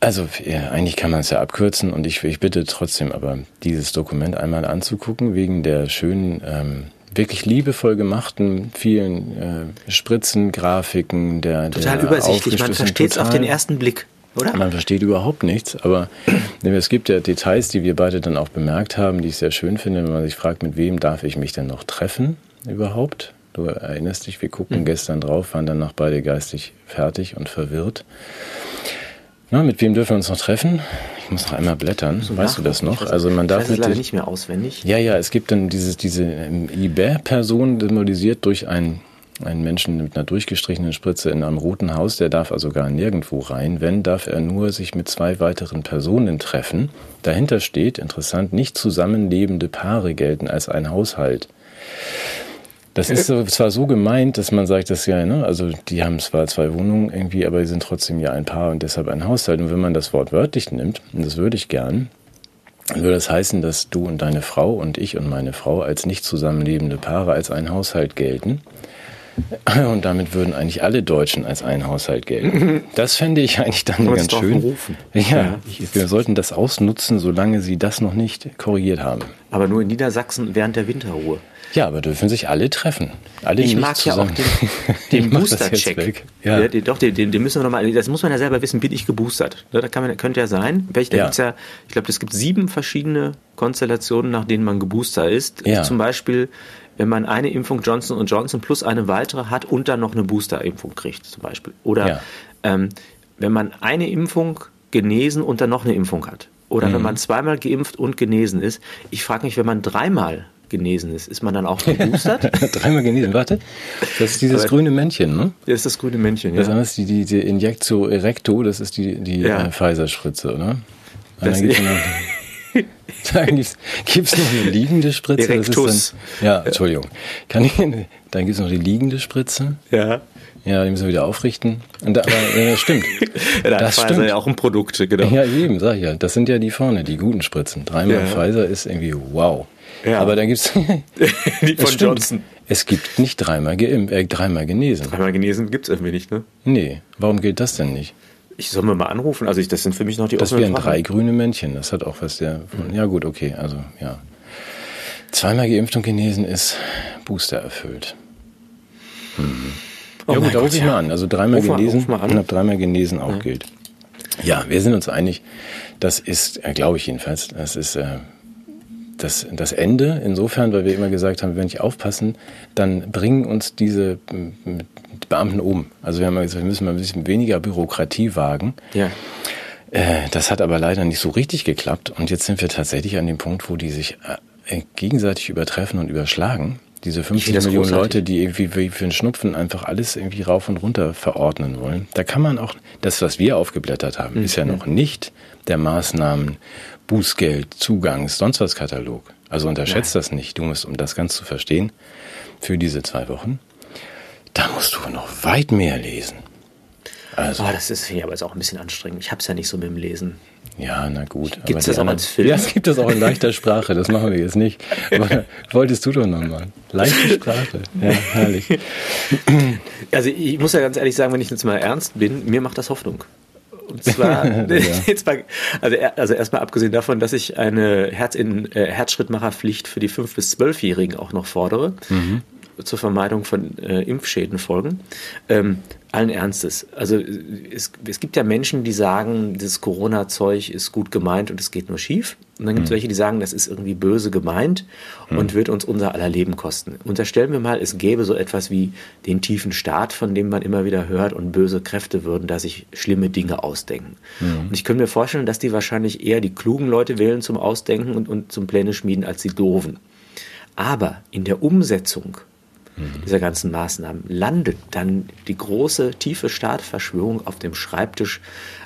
Also 0.00 0.28
ja, 0.44 0.70
eigentlich 0.70 0.96
kann 0.96 1.12
man 1.12 1.20
es 1.20 1.30
ja 1.30 1.40
abkürzen 1.40 1.92
und 1.92 2.08
ich, 2.08 2.24
ich 2.24 2.40
bitte 2.40 2.64
trotzdem 2.64 3.12
aber 3.12 3.38
dieses 3.62 3.92
Dokument 3.92 4.36
einmal 4.36 4.64
anzugucken, 4.64 5.34
wegen 5.34 5.62
der 5.62 5.88
schönen, 5.88 6.42
ähm, 6.44 6.86
wirklich 7.14 7.46
liebevoll 7.46 7.94
gemachten 7.94 8.72
vielen 8.74 9.72
äh, 9.86 9.90
Spritzen, 9.90 10.50
Grafiken, 10.50 11.40
der 11.40 11.70
Total 11.70 11.98
der 11.98 12.06
übersichtlich, 12.06 12.58
man 12.58 12.74
versteht 12.74 13.12
es 13.12 13.18
auf 13.18 13.30
den 13.30 13.44
ersten 13.44 13.78
Blick. 13.78 14.06
Oder? 14.36 14.56
Man 14.56 14.70
versteht 14.72 15.02
überhaupt 15.02 15.42
nichts, 15.42 15.76
aber 15.76 16.08
es 16.62 16.88
gibt 16.88 17.08
ja 17.08 17.20
Details, 17.20 17.68
die 17.68 17.82
wir 17.82 17.94
beide 17.94 18.20
dann 18.20 18.36
auch 18.36 18.48
bemerkt 18.48 18.98
haben, 18.98 19.22
die 19.22 19.28
ich 19.28 19.36
sehr 19.36 19.50
schön 19.50 19.78
finde, 19.78 20.04
wenn 20.04 20.12
man 20.12 20.24
sich 20.24 20.34
fragt, 20.34 20.62
mit 20.62 20.76
wem 20.76 21.00
darf 21.00 21.24
ich 21.24 21.36
mich 21.36 21.52
denn 21.52 21.66
noch 21.66 21.84
treffen 21.84 22.36
überhaupt? 22.68 23.32
Du 23.52 23.66
erinnerst 23.66 24.26
dich, 24.26 24.42
wir 24.42 24.48
gucken 24.48 24.80
mhm. 24.80 24.84
gestern 24.84 25.20
drauf, 25.20 25.54
waren 25.54 25.66
dann 25.66 25.78
noch 25.78 25.92
beide 25.92 26.22
geistig 26.22 26.72
fertig 26.86 27.36
und 27.36 27.48
verwirrt. 27.48 28.04
Na, 29.50 29.62
mit 29.62 29.80
wem 29.80 29.94
dürfen 29.94 30.10
wir 30.10 30.16
uns 30.16 30.28
noch 30.28 30.38
treffen? 30.38 30.80
Ich 31.18 31.30
muss 31.30 31.46
noch 31.46 31.52
einmal 31.52 31.76
blättern. 31.76 32.22
So 32.22 32.36
weißt 32.36 32.58
du 32.58 32.62
das 32.62 32.82
noch? 32.82 33.02
Also 33.02 33.30
man 33.30 33.46
darf 33.46 33.62
ich 33.62 33.68
weiß 33.68 33.78
es 33.78 33.78
leider 33.78 33.94
nicht 33.94 34.12
mehr 34.12 34.26
auswendig. 34.26 34.82
Ja, 34.82 34.98
ja, 34.98 35.16
es 35.16 35.30
gibt 35.30 35.52
dann 35.52 35.68
dieses, 35.68 35.96
diese 35.96 36.24
ähm, 36.24 36.68
IBER-Person 36.68 37.78
symbolisiert 37.78 38.44
durch 38.44 38.66
ein 38.66 39.00
ein 39.42 39.62
Menschen 39.62 39.96
mit 39.96 40.16
einer 40.16 40.24
durchgestrichenen 40.24 40.92
Spritze 40.92 41.30
in 41.30 41.42
einem 41.42 41.58
roten 41.58 41.96
Haus, 41.96 42.16
der 42.16 42.28
darf 42.28 42.52
also 42.52 42.70
gar 42.70 42.88
nirgendwo 42.88 43.40
rein. 43.40 43.80
Wenn, 43.80 44.02
darf 44.02 44.26
er 44.26 44.40
nur 44.40 44.70
sich 44.72 44.94
mit 44.94 45.08
zwei 45.08 45.40
weiteren 45.40 45.82
Personen 45.82 46.38
treffen. 46.38 46.90
Dahinter 47.22 47.60
steht, 47.60 47.98
interessant, 47.98 48.52
nicht 48.52 48.78
zusammenlebende 48.78 49.68
Paare 49.68 50.14
gelten 50.14 50.48
als 50.48 50.68
ein 50.68 50.90
Haushalt. 50.90 51.48
Das 52.94 53.10
ist 53.10 53.26
so, 53.26 53.42
zwar 53.42 53.72
so 53.72 53.86
gemeint, 53.86 54.38
dass 54.38 54.52
man 54.52 54.68
sagt, 54.68 54.88
dass 54.88 55.06
ja, 55.06 55.26
ne, 55.26 55.44
also 55.44 55.70
die 55.88 56.04
haben 56.04 56.20
zwar 56.20 56.46
zwei 56.46 56.72
Wohnungen 56.72 57.10
irgendwie, 57.12 57.44
aber 57.44 57.58
sie 57.58 57.66
sind 57.66 57.82
trotzdem 57.82 58.20
ja 58.20 58.30
ein 58.30 58.44
Paar 58.44 58.70
und 58.70 58.84
deshalb 58.84 59.08
ein 59.08 59.26
Haushalt. 59.26 59.60
Und 59.60 59.70
wenn 59.70 59.80
man 59.80 59.94
das 59.94 60.12
Wort 60.12 60.30
wörtlich 60.32 60.70
nimmt, 60.70 61.02
und 61.12 61.26
das 61.26 61.36
würde 61.36 61.56
ich 61.56 61.66
gern, 61.66 62.08
würde 62.94 63.14
das 63.14 63.28
heißen, 63.28 63.62
dass 63.62 63.88
du 63.88 64.06
und 64.06 64.22
deine 64.22 64.42
Frau 64.42 64.74
und 64.74 64.96
ich 64.96 65.16
und 65.16 65.28
meine 65.28 65.52
Frau 65.52 65.82
als 65.82 66.06
nicht 66.06 66.22
zusammenlebende 66.24 66.96
Paare 66.96 67.32
als 67.32 67.50
ein 67.50 67.70
Haushalt 67.70 68.14
gelten. 68.14 68.60
Und 69.90 70.04
damit 70.04 70.34
würden 70.34 70.54
eigentlich 70.54 70.82
alle 70.82 71.02
Deutschen 71.02 71.44
als 71.44 71.62
ein 71.62 71.86
Haushalt 71.86 72.26
gelten. 72.26 72.82
Das 72.94 73.16
fände 73.16 73.40
ich 73.40 73.58
eigentlich 73.58 73.84
dann 73.84 74.06
ganz 74.14 74.30
schön. 74.32 74.60
Berufen. 74.60 74.96
Ja, 75.12 75.58
wir 75.92 76.08
sollten 76.08 76.34
das 76.34 76.52
ausnutzen, 76.52 77.18
solange 77.18 77.60
sie 77.60 77.76
das 77.76 78.00
noch 78.00 78.14
nicht 78.14 78.56
korrigiert 78.56 79.00
haben. 79.00 79.22
Aber 79.50 79.68
nur 79.68 79.82
in 79.82 79.88
Niedersachsen 79.88 80.54
während 80.54 80.76
der 80.76 80.86
Winterruhe. 80.86 81.38
Ja, 81.74 81.88
aber 81.88 82.00
dürfen 82.00 82.28
sich 82.28 82.48
alle 82.48 82.70
treffen. 82.70 83.10
Alle 83.42 83.62
ich 83.62 83.74
mag 83.76 83.96
zusammen. 83.96 84.32
ja 84.36 84.44
auch 84.44 85.10
den, 85.10 85.22
den 85.24 85.30
Booster-Check. 85.30 86.24
Ja. 86.44 86.60
ja. 86.60 86.68
doch, 86.68 86.98
den, 86.98 87.14
den 87.14 87.42
müssen 87.42 87.60
wir 87.60 87.64
nochmal, 87.64 87.90
das 87.92 88.08
muss 88.08 88.22
man 88.22 88.30
ja 88.30 88.38
selber 88.38 88.62
wissen, 88.62 88.78
bin 88.78 88.92
ich 88.92 89.06
geboostert. 89.06 89.66
Da 89.72 89.86
kann 89.88 90.06
man, 90.06 90.16
könnte 90.16 90.38
ja 90.38 90.46
sein. 90.46 90.88
Welch, 90.92 91.10
da 91.10 91.16
ja. 91.16 91.24
Gibt's 91.24 91.38
ja, 91.38 91.54
ich 91.88 91.92
glaube, 91.92 92.08
es 92.08 92.20
gibt 92.20 92.32
sieben 92.32 92.68
verschiedene 92.68 93.32
Konstellationen, 93.56 94.30
nach 94.30 94.44
denen 94.44 94.62
man 94.62 94.78
geboostert 94.78 95.32
ist. 95.32 95.66
Ja. 95.66 95.82
Zum 95.82 95.98
Beispiel 95.98 96.48
wenn 96.96 97.08
man 97.08 97.26
eine 97.26 97.50
Impfung 97.50 97.80
Johnson 97.82 98.24
Johnson 98.26 98.60
plus 98.60 98.82
eine 98.82 99.08
weitere 99.08 99.46
hat 99.46 99.64
und 99.64 99.88
dann 99.88 100.00
noch 100.00 100.12
eine 100.12 100.22
Booster-Impfung 100.22 100.94
kriegt, 100.94 101.26
zum 101.26 101.42
Beispiel. 101.42 101.72
Oder 101.82 102.08
ja. 102.08 102.20
ähm, 102.62 102.88
wenn 103.38 103.52
man 103.52 103.72
eine 103.80 104.08
Impfung 104.08 104.60
genesen 104.90 105.42
und 105.42 105.60
dann 105.60 105.70
noch 105.70 105.84
eine 105.84 105.94
Impfung 105.94 106.26
hat. 106.26 106.48
Oder 106.68 106.88
mhm. 106.88 106.94
wenn 106.94 107.02
man 107.02 107.16
zweimal 107.16 107.58
geimpft 107.58 107.98
und 107.98 108.16
genesen 108.16 108.62
ist. 108.62 108.80
Ich 109.10 109.24
frage 109.24 109.44
mich, 109.44 109.56
wenn 109.56 109.66
man 109.66 109.82
dreimal 109.82 110.46
genesen 110.68 111.14
ist, 111.14 111.28
ist 111.28 111.42
man 111.42 111.54
dann 111.54 111.66
auch 111.66 111.84
geboostert? 111.84 112.50
dreimal 112.72 113.02
genesen, 113.02 113.34
warte. 113.34 113.58
Das 114.18 114.32
ist 114.32 114.42
dieses 114.42 114.62
Aber, 114.62 114.70
grüne 114.70 114.90
Männchen, 114.90 115.36
ne? 115.36 115.52
Das 115.66 115.74
ist 115.74 115.86
das 115.86 115.98
grüne 115.98 116.18
Männchen, 116.18 116.54
ja. 116.54 116.62
Das 116.62 116.88
ist 116.88 116.96
die, 116.96 117.04
die, 117.04 117.24
die 117.24 117.40
Injectio 117.40 118.08
Erecto, 118.08 118.62
das 118.62 118.80
ist 118.80 118.96
die, 118.96 119.16
die 119.16 119.40
ja. 119.40 119.66
äh, 119.66 119.70
Pfizer-Spritze, 119.70 120.54
oder? 120.54 120.76
Das, 121.40 121.60
dann 123.32 123.56
gibt 123.56 124.26
es 124.26 124.36
noch 124.36 124.50
eine 124.50 124.70
liegende 124.70 125.12
Spritze. 125.12 125.52
Erectus. 125.52 126.14
Dann, 126.40 126.46
ja, 126.46 126.62
Entschuldigung. 126.62 127.06
Kann 127.48 127.64
ich, 127.64 127.72
dann 127.76 128.46
gibt 128.46 128.56
es 128.56 128.58
noch 128.58 128.68
die 128.68 128.76
liegende 128.76 129.18
Spritze. 129.18 129.76
Ja. 129.90 130.20
Ja, 130.64 130.82
die 130.82 130.90
müssen 130.90 131.02
wir 131.02 131.10
wieder 131.10 131.26
aufrichten. 131.26 131.82
Und 132.04 132.14
da, 132.14 132.22
aber 132.22 132.58
ja, 132.58 132.76
stimmt. 132.76 133.04
ja, 133.64 133.70
da 133.70 133.78
das 133.78 133.98
Pfizer 134.00 134.26
ja 134.26 134.34
auch 134.34 134.46
ein 134.46 134.56
Produkt, 134.56 134.96
genau. 134.96 135.26
Ja, 135.26 135.44
eben, 135.44 135.78
sag 135.78 135.96
ich 135.96 136.02
ja. 136.02 136.14
Das 136.14 136.32
sind 136.32 136.48
ja 136.48 136.58
die 136.58 136.70
vorne, 136.70 137.04
die 137.04 137.18
guten 137.18 137.42
Spritzen. 137.42 137.84
Dreimal 137.84 138.16
ja. 138.16 138.26
Pfizer 138.26 138.64
ist 138.64 138.86
irgendwie 138.86 139.14
wow. 139.14 139.66
Ja. 140.04 140.20
Aber 140.20 140.36
dann 140.36 140.48
gibt's 140.48 140.72
die 141.60 141.76
von 141.76 141.96
Johnson. 141.96 142.42
Es 142.66 142.86
gibt 142.86 143.18
nicht 143.18 143.36
dreimal 143.36 143.76
geimpft, 143.76 144.12
äh, 144.12 144.24
dreimal 144.24 144.64
genesen. 144.64 145.10
Dreimal 145.10 145.32
genesen 145.32 145.70
gibt's 145.70 145.90
irgendwie 145.90 146.12
nicht, 146.12 146.30
ne? 146.30 146.44
Nee. 146.64 147.02
Warum 147.18 147.42
gilt 147.42 147.60
das 147.60 147.76
denn 147.76 147.92
nicht? 147.92 148.14
Ich 148.56 148.70
soll 148.70 148.82
mir 148.84 148.94
mal 148.94 149.06
anrufen. 149.06 149.48
Also 149.48 149.60
ich, 149.60 149.68
das 149.68 149.82
sind 149.82 149.94
für 149.94 150.04
mich 150.04 150.18
noch 150.18 150.28
die 150.28 150.36
Das 150.36 150.56
wären 150.56 150.74
drei 150.74 151.02
grüne 151.02 151.32
Männchen. 151.32 151.74
Das 151.74 151.92
hat 151.92 152.04
auch 152.04 152.16
was 152.20 152.38
der. 152.38 152.58
Mhm. 152.58 152.94
Ja 152.94 153.06
gut, 153.06 153.24
okay. 153.24 153.54
Also 153.54 153.76
ja. 154.00 154.18
Zweimal 155.32 155.68
geimpft 155.68 155.96
und 155.96 156.02
genesen 156.02 156.44
ist 156.44 156.76
Booster 157.24 157.58
erfüllt. 157.58 158.14
Mhm. 159.36 159.72
Oh 160.26 160.32
ja 160.32 160.38
gut, 160.38 160.54
da 160.54 160.60
rufe 160.60 160.76
ich 160.76 160.84
mal 160.84 160.98
an. 160.98 161.10
Also 161.10 161.26
dreimal 161.26 161.60
ruf 161.60 161.76
genesen 161.76 162.04
mal, 162.06 162.20
und 162.20 162.38
ab 162.38 162.46
dreimal 162.46 162.76
genesen 162.76 163.18
auch 163.20 163.32
ja. 163.32 163.38
gilt. 163.38 163.64
Ja, 164.42 164.64
wir 164.68 164.80
sind 164.80 164.94
uns 164.94 165.08
einig. 165.08 165.42
Das 166.00 166.18
ist, 166.18 166.64
äh, 166.64 166.72
glaube 166.72 166.96
ich 166.96 167.06
jedenfalls, 167.06 167.48
das 167.48 167.76
ist 167.76 167.96
äh, 167.96 168.18
das, 169.18 169.46
das 169.52 169.72
Ende. 169.72 170.22
Insofern, 170.24 170.72
weil 170.72 170.84
wir 170.84 170.94
immer 170.94 171.08
gesagt 171.08 171.42
haben, 171.42 171.50
wenn 171.50 171.56
wir 171.56 171.64
nicht 171.64 171.80
aufpassen, 171.80 172.36
dann 172.74 173.10
bringen 173.10 173.46
uns 173.46 173.74
diese 173.74 174.18
Beamten 175.28 175.60
um. 175.60 175.86
Also 176.02 176.20
wir 176.20 176.26
haben 176.26 176.36
gesagt, 176.36 176.62
wir 176.62 176.68
müssen 176.68 176.84
mal 176.84 176.92
ein 176.92 176.96
bisschen 176.96 177.26
weniger 177.26 177.60
Bürokratie 177.60 178.36
wagen. 178.36 178.74
Ja. 178.92 179.10
Äh, 179.90 180.28
das 180.30 180.50
hat 180.50 180.60
aber 180.60 180.78
leider 180.78 181.04
nicht 181.04 181.20
so 181.20 181.30
richtig 181.30 181.64
geklappt. 181.64 182.10
Und 182.10 182.30
jetzt 182.30 182.44
sind 182.44 182.60
wir 182.60 182.68
tatsächlich 182.68 183.16
an 183.16 183.26
dem 183.26 183.38
Punkt, 183.38 183.70
wo 183.70 183.76
die 183.76 183.90
sich 183.90 184.18
äh, 184.66 184.82
gegenseitig 184.96 185.48
übertreffen 185.48 186.00
und 186.00 186.08
überschlagen. 186.08 186.80
Diese 187.04 187.22
50 187.22 187.54
Millionen 187.54 187.76
großartig. 187.76 187.96
Leute, 187.96 188.22
die 188.22 188.42
irgendwie 188.42 188.74
wie 188.74 188.88
für 188.88 189.04
einen 189.04 189.12
Schnupfen 189.12 189.54
einfach 189.54 189.84
alles 189.84 190.16
irgendwie 190.16 190.42
rauf 190.42 190.70
und 190.70 190.78
runter 190.78 191.12
verordnen 191.12 191.78
wollen. 191.78 192.08
Da 192.14 192.24
kann 192.24 192.40
man 192.40 192.58
auch, 192.58 192.74
das, 193.02 193.20
was 193.20 193.38
wir 193.38 193.58
aufgeblättert 193.58 194.18
haben, 194.18 194.38
mhm. 194.38 194.44
ist 194.44 194.56
ja 194.56 194.64
noch 194.64 194.86
nicht 194.86 195.30
der 195.68 195.76
Maßnahmen, 195.76 196.56
Bußgeld, 197.06 197.74
Zugangs, 197.74 198.38
sonst 198.38 198.60
was 198.60 198.74
Katalog. 198.74 199.32
Also 199.48 199.68
unterschätzt 199.68 200.14
Nein. 200.14 200.20
das 200.22 200.32
nicht. 200.32 200.58
Du 200.58 200.64
musst, 200.64 200.84
um 200.84 200.96
das 200.96 201.14
ganz 201.14 201.36
zu 201.36 201.44
verstehen, 201.44 201.92
für 202.60 202.78
diese 202.78 203.02
zwei 203.02 203.28
Wochen, 203.28 203.58
da 204.54 204.68
musst 204.68 204.94
du 204.94 205.10
noch 205.10 205.28
weit 205.44 205.70
mehr 205.72 205.98
lesen. 205.98 206.36
Also. 207.36 207.64
Oh, 207.64 207.68
das 207.72 207.90
ist 207.90 208.06
finde 208.06 208.18
ich 208.18 208.24
aber 208.24 208.32
jetzt 208.32 208.42
auch 208.42 208.52
ein 208.52 208.58
bisschen 208.58 208.78
anstrengend. 208.78 209.20
Ich 209.20 209.30
habe 209.32 209.40
es 209.40 209.46
ja 209.46 209.54
nicht 209.54 209.68
so 209.68 209.76
mit 209.76 209.88
dem 209.88 209.96
Lesen. 209.96 210.36
Ja, 210.78 211.08
na 211.08 211.24
gut. 211.24 211.64
Gibt 211.66 211.80
es 211.80 211.86
das 211.86 211.98
auch 211.98 212.06
als 212.06 212.26
Film? 212.26 212.48
Ja, 212.48 212.56
es 212.56 212.72
gibt 212.72 212.86
das 212.86 212.98
auch 212.98 213.08
in 213.10 213.20
leichter 213.20 213.52
Sprache. 213.52 213.94
Das 213.94 214.08
machen 214.08 214.30
wir 214.32 214.38
jetzt 214.38 214.56
nicht. 214.56 214.82
Aber 215.12 215.44
wolltest 215.70 216.04
du 216.06 216.12
doch 216.12 216.26
nochmal. 216.26 216.66
Leichte 216.92 217.34
Sprache. 217.34 217.80
Ja, 218.00 218.10
herrlich. 218.10 218.66
Also 220.10 220.30
ich 220.30 220.58
muss 220.58 220.72
ja 220.72 220.80
ganz 220.80 220.96
ehrlich 220.96 221.14
sagen, 221.14 221.32
wenn 221.32 221.40
ich 221.40 221.50
jetzt 221.50 221.64
mal 221.64 221.76
ernst 221.78 222.18
bin, 222.18 222.46
mir 222.46 222.60
macht 222.60 222.78
das 222.78 222.90
Hoffnung. 222.90 223.24
Und 223.94 224.02
zwar, 224.02 224.44
jetzt 225.06 225.24
mal, 225.24 225.44
also, 225.80 225.96
also 226.16 226.34
erstmal 226.34 226.62
abgesehen 226.62 226.90
davon, 226.90 227.20
dass 227.20 227.32
ich 227.32 227.58
eine 227.58 228.10
Herz 228.10 228.34
in, 228.34 228.70
äh, 228.72 228.86
Herzschrittmacherpflicht 228.86 229.86
für 229.86 230.00
die 230.00 230.10
5- 230.10 230.34
bis 230.34 230.58
12-Jährigen 230.58 231.16
auch 231.16 231.32
noch 231.32 231.46
fordere. 231.46 231.94
Mhm 232.08 232.42
zur 232.82 232.98
Vermeidung 232.98 233.44
von 233.44 233.78
äh, 233.78 234.02
Impfschäden 234.02 234.58
folgen. 234.58 235.00
Ähm, 235.48 235.78
allen 236.14 236.30
Ernstes. 236.30 236.86
Also 236.94 237.18
es, 237.18 237.90
es, 238.06 238.20
gibt 238.20 238.36
ja 238.36 238.44
Menschen, 238.44 238.84
die 238.84 238.92
sagen, 238.92 239.58
das 239.58 239.80
Corona-Zeug 239.80 240.70
ist 240.70 240.92
gut 240.92 241.10
gemeint 241.10 241.50
und 241.50 241.58
es 241.58 241.72
geht 241.72 241.88
nur 241.88 241.98
schief. 241.98 242.36
Und 242.58 242.66
dann 242.66 242.76
gibt 242.76 242.84
es 242.84 242.90
mhm. 242.90 242.94
welche, 242.94 243.08
die 243.08 243.16
sagen, 243.16 243.40
das 243.40 243.52
ist 243.52 243.66
irgendwie 243.66 243.94
böse 243.94 244.30
gemeint 244.30 244.86
mhm. 245.28 245.38
und 245.38 245.54
wird 245.54 245.68
uns 245.68 245.84
unser 245.84 246.14
aller 246.14 246.28
Leben 246.28 246.54
kosten. 246.54 246.98
Unterstellen 247.04 247.50
wir 247.50 247.58
mal, 247.58 247.80
es 247.80 247.98
gäbe 247.98 248.24
so 248.24 248.34
etwas 248.34 248.70
wie 248.70 248.92
den 249.26 249.40
tiefen 249.40 249.72
Staat, 249.72 250.12
von 250.12 250.36
dem 250.36 250.48
man 250.50 250.62
immer 250.62 250.84
wieder 250.84 251.08
hört, 251.08 251.32
und 251.32 251.50
böse 251.50 251.80
Kräfte 251.80 252.22
würden 252.22 252.46
da 252.46 252.60
sich 252.60 252.86
schlimme 252.92 253.28
Dinge 253.28 253.64
ausdenken. 253.64 254.16
Mhm. 254.38 254.68
Und 254.68 254.72
ich 254.72 254.84
könnte 254.84 255.02
mir 255.02 255.08
vorstellen, 255.08 255.46
dass 255.46 255.58
die 255.58 255.72
wahrscheinlich 255.72 256.24
eher 256.24 256.40
die 256.40 256.54
klugen 256.54 256.86
Leute 256.86 257.18
wählen 257.18 257.42
zum 257.42 257.56
Ausdenken 257.56 258.14
und, 258.14 258.28
und 258.28 258.52
zum 258.52 258.68
Pläne 258.68 258.92
schmieden 258.92 259.24
als 259.24 259.42
die 259.42 259.48
doofen. 259.48 259.98
Aber 260.76 261.22
in 261.32 261.42
der 261.42 261.62
Umsetzung 261.62 262.38
dieser 263.24 263.40
ganzen 263.40 263.70
Maßnahmen, 263.70 264.24
landet 264.28 264.76
dann 264.90 265.28
die 265.48 265.58
große, 265.58 266.12
tiefe 266.12 266.48
Staatsverschwörung 266.48 267.46
auf 267.46 267.58
dem 267.58 267.74
Schreibtisch 267.74 268.40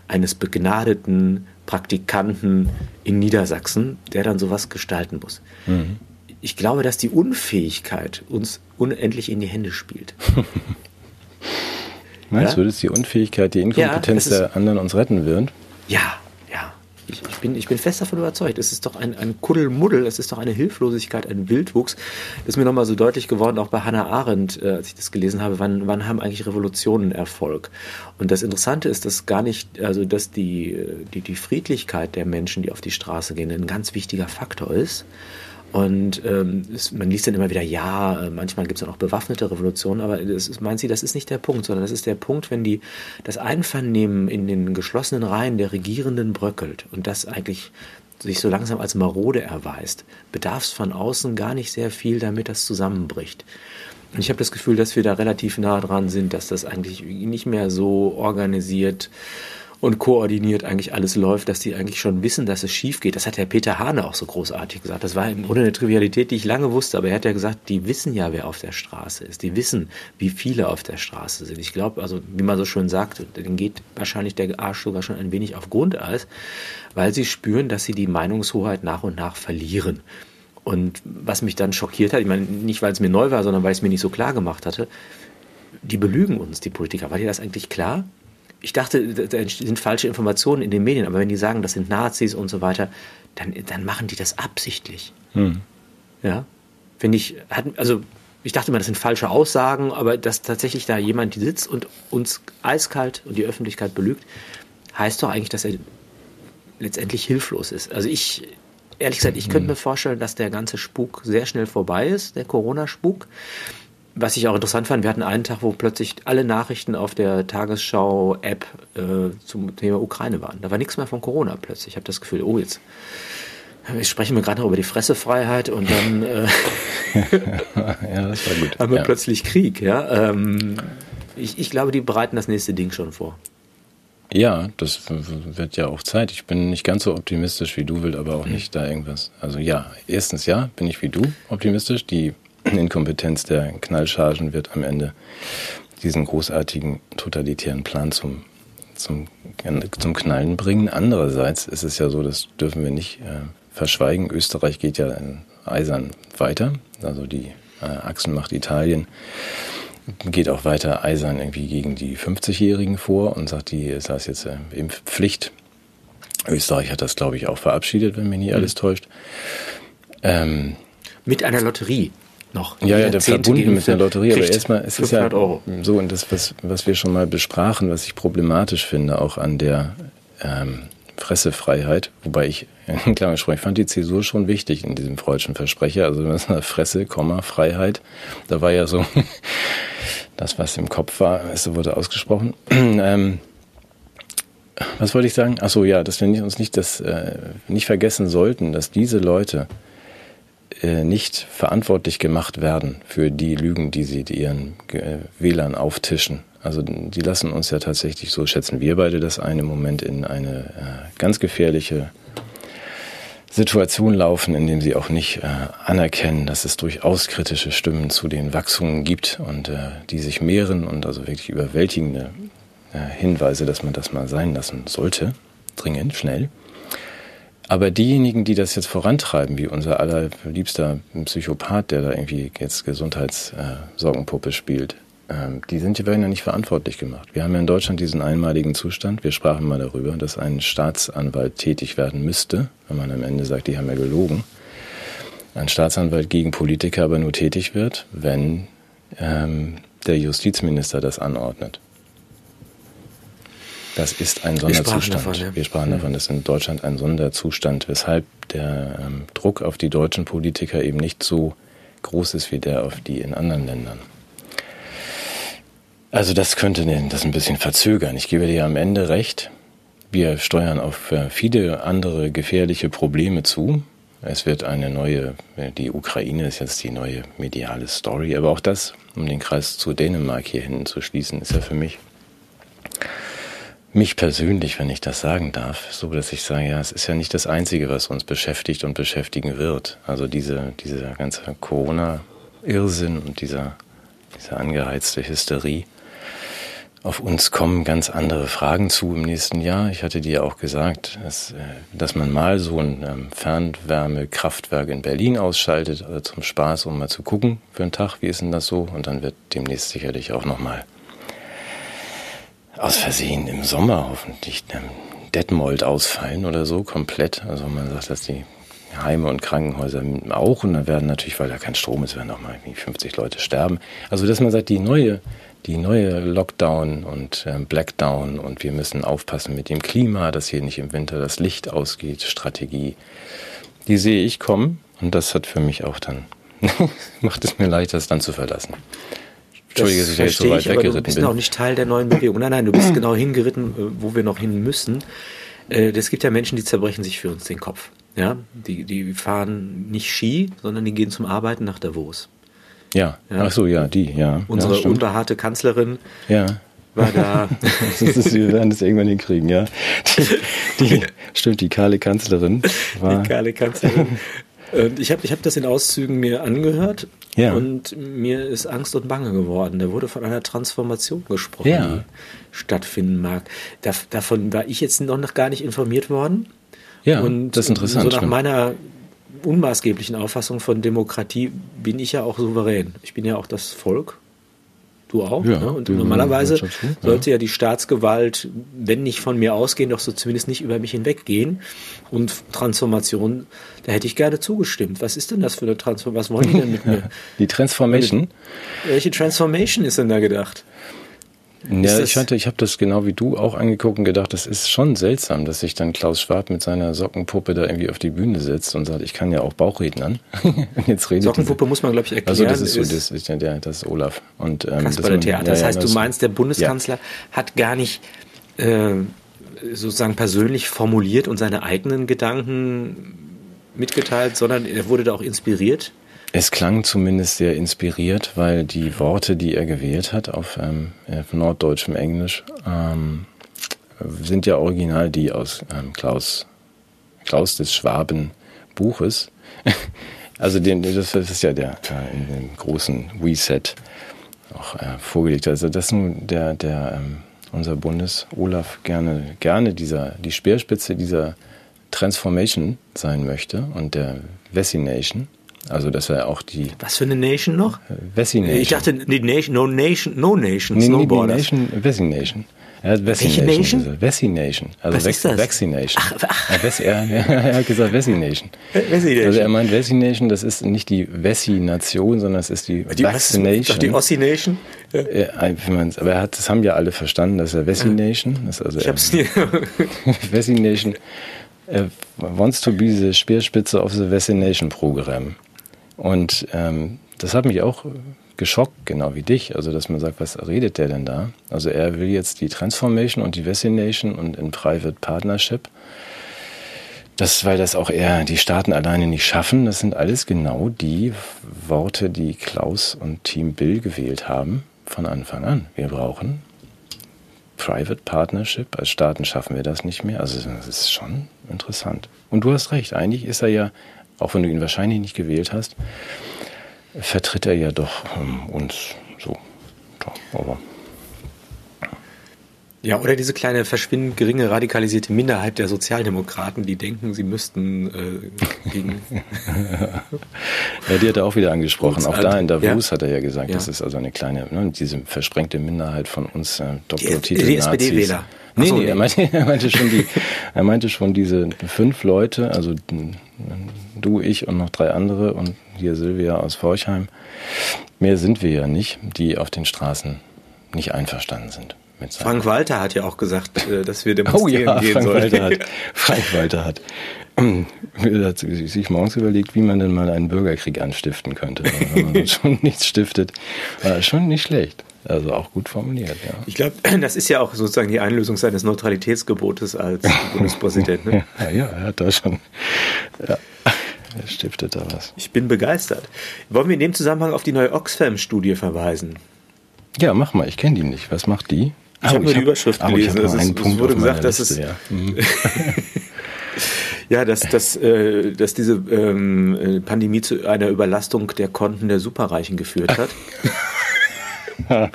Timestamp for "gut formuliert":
565.52-566.16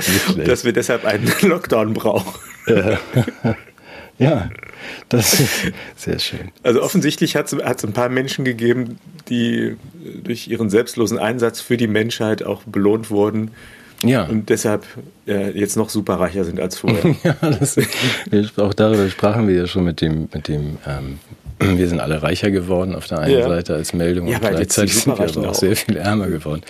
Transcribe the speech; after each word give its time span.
dass 0.45 0.63
wir 0.63 0.73
deshalb 0.73 1.05
einen 1.05 1.31
Lockdown 1.41 1.93
brauchen. 1.93 2.33
Ja, 4.19 4.49
das 5.09 5.39
ist 5.39 5.73
sehr 5.95 6.19
schön. 6.19 6.51
Also 6.61 6.81
offensichtlich 6.81 7.35
hat 7.35 7.51
es 7.51 7.83
ein 7.83 7.93
paar 7.93 8.09
Menschen 8.09 8.45
gegeben, 8.45 8.99
die 9.29 9.75
durch 10.23 10.47
ihren 10.47 10.69
selbstlosen 10.69 11.17
Einsatz 11.17 11.61
für 11.61 11.77
die 11.77 11.87
Menschheit 11.87 12.43
auch 12.43 12.63
belohnt 12.63 13.09
wurden. 13.09 13.51
Ja. 14.03 14.25
Und 14.25 14.49
deshalb 14.49 14.85
äh, 15.27 15.57
jetzt 15.57 15.77
noch 15.77 15.89
superreicher 15.89 16.43
sind 16.43 16.59
als 16.59 16.77
vorher. 16.77 17.15
ja, 17.23 17.35
das, 17.41 17.77
auch 18.57 18.73
darüber 18.73 19.09
sprachen 19.09 19.47
wir 19.47 19.55
ja 19.55 19.67
schon 19.67 19.85
mit 19.85 20.01
dem, 20.01 20.27
mit 20.33 20.47
dem 20.47 20.77
ähm, 20.85 21.19
wir 21.59 21.87
sind 21.87 21.99
alle 21.99 22.21
reicher 22.21 22.51
geworden 22.51 22.95
auf 22.95 23.07
der 23.07 23.19
einen 23.19 23.39
ja. 23.39 23.47
Seite 23.47 23.75
als 23.75 23.93
Meldung 23.93 24.27
ja, 24.27 24.37
und 24.37 24.41
gleichzeitig 24.41 24.95
sind 24.95 25.17
wir 25.17 25.29
aber 25.29 25.49
auch 25.49 25.55
sehr 25.55 25.75
viel 25.75 25.97
ärmer 25.97 26.27
geworden. 26.27 26.61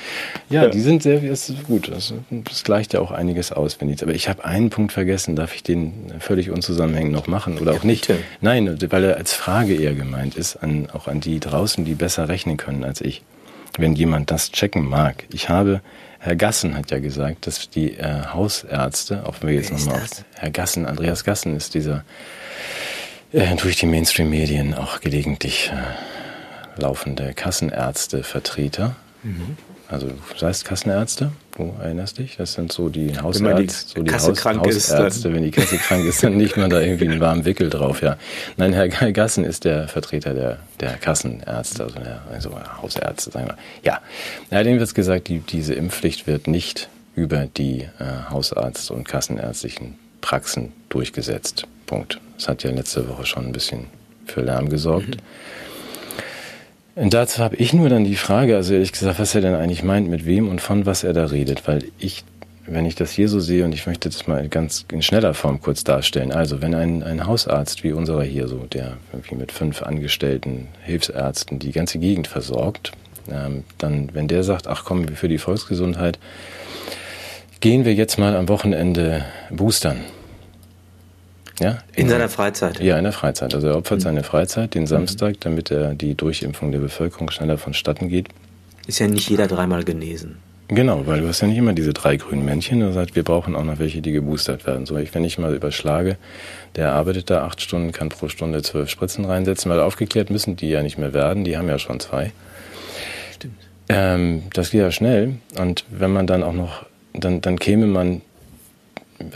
Ja, 0.49 0.63
ja, 0.63 0.69
die 0.69 0.81
sind 0.81 1.03
sehr, 1.03 1.19
das 1.19 1.49
ist 1.49 1.63
gut. 1.63 1.89
Das, 1.93 2.13
das, 2.29 2.63
gleicht 2.63 2.93
ja 2.93 2.99
auch 2.99 3.11
einiges 3.11 3.51
aus, 3.51 3.79
wenn 3.79 3.89
ich. 3.89 4.01
Aber 4.03 4.13
ich 4.13 4.29
habe 4.29 4.45
einen 4.45 4.69
Punkt 4.69 4.91
vergessen. 4.91 5.35
Darf 5.35 5.55
ich 5.55 5.63
den 5.63 6.13
völlig 6.19 6.49
unzusammenhängend 6.49 7.13
noch 7.13 7.27
machen 7.27 7.57
oder 7.57 7.73
auch 7.73 7.83
nicht? 7.83 8.07
Bitte. 8.07 8.19
Nein, 8.41 8.77
weil 8.89 9.03
er 9.03 9.17
als 9.17 9.33
Frage 9.33 9.75
eher 9.75 9.93
gemeint 9.93 10.35
ist, 10.35 10.57
an, 10.57 10.87
auch 10.91 11.07
an 11.07 11.19
die 11.19 11.39
draußen, 11.39 11.85
die 11.85 11.95
besser 11.95 12.29
rechnen 12.29 12.57
können 12.57 12.83
als 12.83 13.01
ich. 13.01 13.23
Wenn 13.77 13.95
jemand 13.95 14.29
das 14.29 14.51
checken 14.51 14.87
mag. 14.87 15.23
Ich 15.31 15.49
habe 15.49 15.81
Herr 16.23 16.37
Gassen 16.37 16.77
hat 16.77 16.89
ja 16.89 16.99
gesagt, 16.99 17.47
dass 17.47 17.69
die 17.69 17.97
äh, 17.97 18.27
Hausärzte, 18.31 19.25
auch 19.25 19.35
wenn 19.41 19.49
wir 19.49 19.55
jetzt 19.57 19.73
nochmal 19.73 19.95
auf 19.95 20.23
Herr 20.35 20.51
Gassen, 20.51 20.85
Andreas 20.85 21.25
Gassen 21.25 21.57
ist 21.57 21.73
dieser 21.73 22.05
äh, 23.33 23.55
durch 23.55 23.75
die 23.77 23.85
Mainstream-Medien 23.85 24.73
auch 24.73 25.01
gelegentlich 25.01 25.71
äh, 25.73 26.81
laufende 26.81 27.33
Kassenärzte-Vertreter. 27.33 28.95
Mhm. 29.23 29.57
Also 29.89 30.09
das 30.33 30.41
heißt 30.41 30.65
Kassenärzte, 30.65 31.31
du 31.55 31.73
erinnerst 31.79 32.17
dich? 32.17 32.37
Das 32.37 32.53
sind 32.53 32.71
so 32.71 32.89
die 32.89 33.19
Hausärzte, 33.19 33.99
so 33.99 34.03
die 34.03 34.11
Haus, 34.11 34.45
Hausärzte, 34.45 35.33
wenn 35.33 35.43
die 35.43 35.51
Kasse 35.51 35.77
krank 35.77 36.05
ist, 36.05 36.23
dann 36.23 36.37
nicht 36.37 36.57
mal 36.57 36.69
da 36.69 36.79
irgendwie 36.79 37.07
einen 37.07 37.19
warmen 37.19 37.45
Wickel 37.45 37.69
drauf, 37.69 38.01
ja. 38.01 38.17
Nein, 38.57 38.73
Herr 38.73 38.87
Gassen 38.87 39.43
ist 39.43 39.65
der 39.65 39.87
Vertreter 39.87 40.33
der, 40.33 40.59
der 40.79 40.93
Kassenärzte, 40.93 41.83
also 41.83 41.99
der 41.99 42.21
also 42.31 42.51
Hausärzte, 42.81 43.31
sagen 43.31 43.47
wir. 43.47 43.57
Ja, 43.83 44.01
ja 44.49 44.63
dem 44.63 44.79
wird 44.79 44.95
gesagt, 44.95 45.27
die, 45.27 45.39
diese 45.39 45.75
Impfpflicht 45.75 46.25
wird 46.25 46.47
nicht 46.47 46.89
über 47.15 47.45
die 47.45 47.81
äh, 47.81 48.29
Hausarzt- 48.31 48.89
und 48.89 49.07
kassenärztlichen 49.07 49.99
Praxen 50.21 50.71
durchgesetzt. 50.89 51.67
Punkt. 51.85 52.19
Das 52.43 52.49
hat 52.49 52.63
ja 52.63 52.71
letzte 52.71 53.07
Woche 53.07 53.25
schon 53.25 53.45
ein 53.45 53.51
bisschen 53.53 53.85
für 54.25 54.41
Lärm 54.41 54.67
gesorgt. 54.67 55.15
Mhm. 56.95 57.01
Und 57.01 57.13
dazu 57.13 57.41
habe 57.41 57.55
ich 57.55 57.71
nur 57.71 57.87
dann 57.87 58.03
die 58.03 58.17
Frage, 58.17 58.57
also 58.57 58.73
ehrlich 58.73 58.91
gesagt, 58.91 59.17
was 59.17 59.33
er 59.33 59.39
denn 59.39 59.55
eigentlich 59.55 59.81
meint, 59.81 60.09
mit 60.09 60.25
wem 60.25 60.49
und 60.49 60.59
von 60.59 60.85
was 60.85 61.05
er 61.05 61.13
da 61.13 61.27
redet, 61.27 61.65
weil 61.69 61.85
ich, 61.99 62.25
wenn 62.65 62.85
ich 62.85 62.95
das 62.95 63.11
hier 63.11 63.29
so 63.29 63.39
sehe 63.39 63.63
und 63.63 63.71
ich 63.71 63.87
möchte 63.87 64.09
das 64.09 64.27
mal 64.27 64.49
ganz 64.49 64.85
in 64.91 65.01
schneller 65.01 65.33
Form 65.33 65.61
kurz 65.61 65.85
darstellen, 65.85 66.33
also 66.33 66.61
wenn 66.61 66.75
ein, 66.75 67.01
ein 67.01 67.25
Hausarzt 67.25 67.85
wie 67.85 67.93
unserer 67.93 68.23
hier 68.23 68.49
so, 68.49 68.57
der 68.57 68.97
irgendwie 69.13 69.35
mit 69.35 69.53
fünf 69.53 69.81
Angestellten, 69.81 70.67
Hilfsärzten 70.81 71.59
die 71.59 71.71
ganze 71.71 71.97
Gegend 71.97 72.27
versorgt, 72.27 72.91
ähm, 73.31 73.63
dann, 73.77 74.09
wenn 74.11 74.27
der 74.27 74.43
sagt, 74.43 74.67
ach 74.67 74.83
komm, 74.83 75.07
für 75.07 75.29
die 75.29 75.37
Volksgesundheit, 75.37 76.19
gehen 77.61 77.85
wir 77.85 77.93
jetzt 77.93 78.19
mal 78.19 78.35
am 78.35 78.49
Wochenende 78.49 79.23
boostern 79.49 80.01
ja, 81.59 81.79
in, 81.93 82.03
in 82.03 82.09
seiner 82.09 82.29
Freizeit. 82.29 82.79
Ja, 82.79 82.97
in 82.97 83.03
der 83.03 83.13
Freizeit. 83.13 83.53
Also 83.53 83.67
er 83.67 83.77
opfert 83.77 83.99
mhm. 83.99 84.03
seine 84.03 84.23
Freizeit 84.23 84.73
den 84.73 84.87
Samstag, 84.87 85.39
damit 85.41 85.71
er 85.71 85.93
die 85.93 86.15
Durchimpfung 86.15 86.71
der 86.71 86.79
Bevölkerung 86.79 87.29
schneller 87.31 87.57
vonstatten 87.57 88.09
geht. 88.09 88.29
Ist 88.87 88.99
ja 88.99 89.07
nicht 89.07 89.29
jeder 89.29 89.47
dreimal 89.47 89.83
genesen. 89.83 90.37
Genau, 90.69 91.05
weil 91.05 91.21
du 91.21 91.27
hast 91.27 91.41
ja 91.41 91.47
nicht 91.47 91.57
immer 91.57 91.73
diese 91.73 91.93
drei 91.93 92.15
grünen 92.15 92.45
Männchen. 92.45 92.79
Du 92.79 92.91
sagst, 92.93 93.15
wir 93.15 93.23
brauchen 93.23 93.55
auch 93.55 93.63
noch 93.63 93.79
welche, 93.79 94.01
die 94.01 94.11
geboostert 94.11 94.65
werden. 94.65 94.85
So, 94.85 94.97
ich, 94.97 95.13
wenn 95.13 95.23
ich 95.23 95.37
mal 95.37 95.53
überschlage, 95.53 96.17
der 96.75 96.93
arbeitet 96.93 97.29
da 97.29 97.45
acht 97.45 97.61
Stunden, 97.61 97.91
kann 97.91 98.09
pro 98.09 98.29
Stunde 98.29 98.61
zwölf 98.61 98.89
Spritzen 98.89 99.25
reinsetzen, 99.25 99.69
weil 99.69 99.81
aufgeklärt 99.81 100.29
müssen 100.29 100.55
die 100.55 100.69
ja 100.69 100.81
nicht 100.81 100.97
mehr 100.97 101.13
werden. 101.13 101.43
Die 101.43 101.57
haben 101.57 101.67
ja 101.67 101.77
schon 101.79 101.99
zwei. 101.99 102.31
Stimmt. 103.33 103.55
Ähm, 103.89 104.43
das 104.53 104.71
geht 104.71 104.81
ja 104.81 104.91
schnell. 104.91 105.35
Und 105.59 105.85
wenn 105.89 106.11
man 106.11 106.27
dann 106.27 106.43
auch 106.43 106.53
noch, 106.53 106.85
dann, 107.13 107.41
dann 107.41 107.59
käme 107.59 107.85
man 107.85 108.21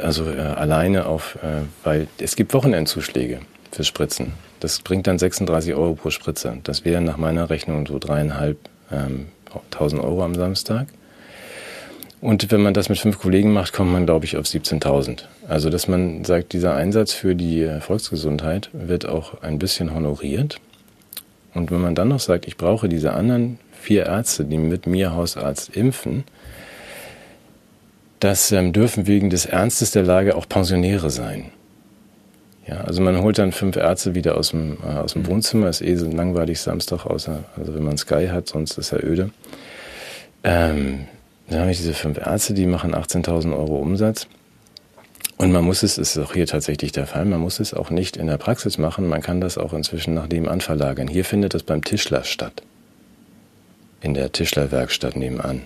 also 0.01 0.29
äh, 0.29 0.39
alleine 0.39 1.05
auf, 1.05 1.35
äh, 1.43 1.63
weil 1.83 2.07
es 2.19 2.35
gibt 2.35 2.53
Wochenendzuschläge 2.53 3.39
für 3.71 3.83
Spritzen. 3.83 4.33
Das 4.59 4.79
bringt 4.79 5.07
dann 5.07 5.19
36 5.19 5.73
Euro 5.75 5.95
pro 5.95 6.09
Spritze. 6.09 6.57
Das 6.63 6.85
wären 6.85 7.03
nach 7.03 7.17
meiner 7.17 7.49
Rechnung 7.49 7.85
so 7.85 7.99
dreieinhalb 7.99 8.57
ähm, 8.91 9.27
Euro 9.79 10.23
am 10.23 10.35
Samstag. 10.35 10.87
Und 12.19 12.51
wenn 12.51 12.61
man 12.61 12.73
das 12.73 12.89
mit 12.89 12.97
fünf 12.97 13.19
Kollegen 13.19 13.53
macht, 13.53 13.73
kommt 13.73 13.91
man, 13.91 14.05
glaube 14.05 14.25
ich, 14.25 14.37
auf 14.37 14.45
17.000. 14.45 15.25
Also, 15.47 15.69
dass 15.69 15.87
man 15.87 16.23
sagt, 16.25 16.53
dieser 16.53 16.73
Einsatz 16.73 17.13
für 17.13 17.35
die 17.35 17.61
äh, 17.61 17.79
Volksgesundheit 17.79 18.69
wird 18.73 19.07
auch 19.07 19.41
ein 19.41 19.59
bisschen 19.59 19.93
honoriert. 19.93 20.59
Und 21.53 21.71
wenn 21.71 21.81
man 21.81 21.95
dann 21.95 22.09
noch 22.09 22.19
sagt, 22.19 22.47
ich 22.47 22.57
brauche 22.57 22.89
diese 22.89 23.13
anderen 23.13 23.59
vier 23.71 24.07
Ärzte, 24.07 24.45
die 24.45 24.57
mit 24.57 24.87
mir 24.87 25.13
Hausarzt 25.13 25.75
impfen, 25.75 26.23
das 28.19 28.51
ähm, 28.51 28.73
dürfen 28.73 29.07
wegen 29.07 29.29
des 29.29 29.45
Ernstes 29.45 29.91
der 29.91 30.03
Lage 30.03 30.35
auch 30.35 30.47
Pensionäre 30.49 31.09
sein. 31.09 31.51
Ja, 32.67 32.81
also 32.81 33.01
man 33.01 33.21
holt 33.21 33.37
dann 33.37 33.53
fünf 33.53 33.77
Ärzte 33.77 34.13
wieder 34.13 34.37
aus 34.37 34.49
dem, 34.49 34.77
äh, 34.83 34.97
aus 34.97 35.13
dem 35.13 35.25
Wohnzimmer, 35.25 35.69
ist 35.69 35.81
eh 35.81 35.95
so 35.95 36.09
langweilig 36.09 36.59
Samstag, 36.59 37.05
außer 37.05 37.45
also 37.55 37.73
wenn 37.73 37.83
man 37.83 37.97
Sky 37.97 38.27
hat, 38.27 38.49
sonst 38.49 38.77
ist 38.77 38.91
er 38.91 39.03
öde. 39.03 39.29
Ähm, 40.43 41.07
dann 41.49 41.61
habe 41.61 41.71
ich 41.71 41.77
diese 41.77 41.93
fünf 41.93 42.17
Ärzte, 42.17 42.53
die 42.53 42.65
machen 42.65 42.93
18.000 42.93 43.55
Euro 43.55 43.77
Umsatz. 43.77 44.27
Und 45.37 45.51
man 45.51 45.63
muss 45.63 45.83
es, 45.83 45.97
ist 45.97 46.17
auch 46.17 46.33
hier 46.33 46.47
tatsächlich 46.47 46.91
der 46.91 47.05
Fall, 47.05 47.23
man 47.25 47.39
muss 47.39 47.59
es 47.59 47.73
auch 47.73 47.89
nicht 47.91 48.17
in 48.17 48.27
der 48.27 48.37
Praxis 48.37 48.77
machen, 48.77 49.07
man 49.07 49.21
kann 49.21 49.39
das 49.39 49.57
auch 49.57 49.71
inzwischen 49.71 50.15
nach 50.15 50.27
dem 50.27 50.45
verlagern. 50.59 51.07
Hier 51.07 51.23
findet 51.23 51.53
das 51.53 51.63
beim 51.63 51.83
Tischler 51.83 52.23
statt. 52.23 52.63
In 54.01 54.13
der 54.13 54.31
Tischlerwerkstatt 54.31 55.15
nebenan. 55.15 55.61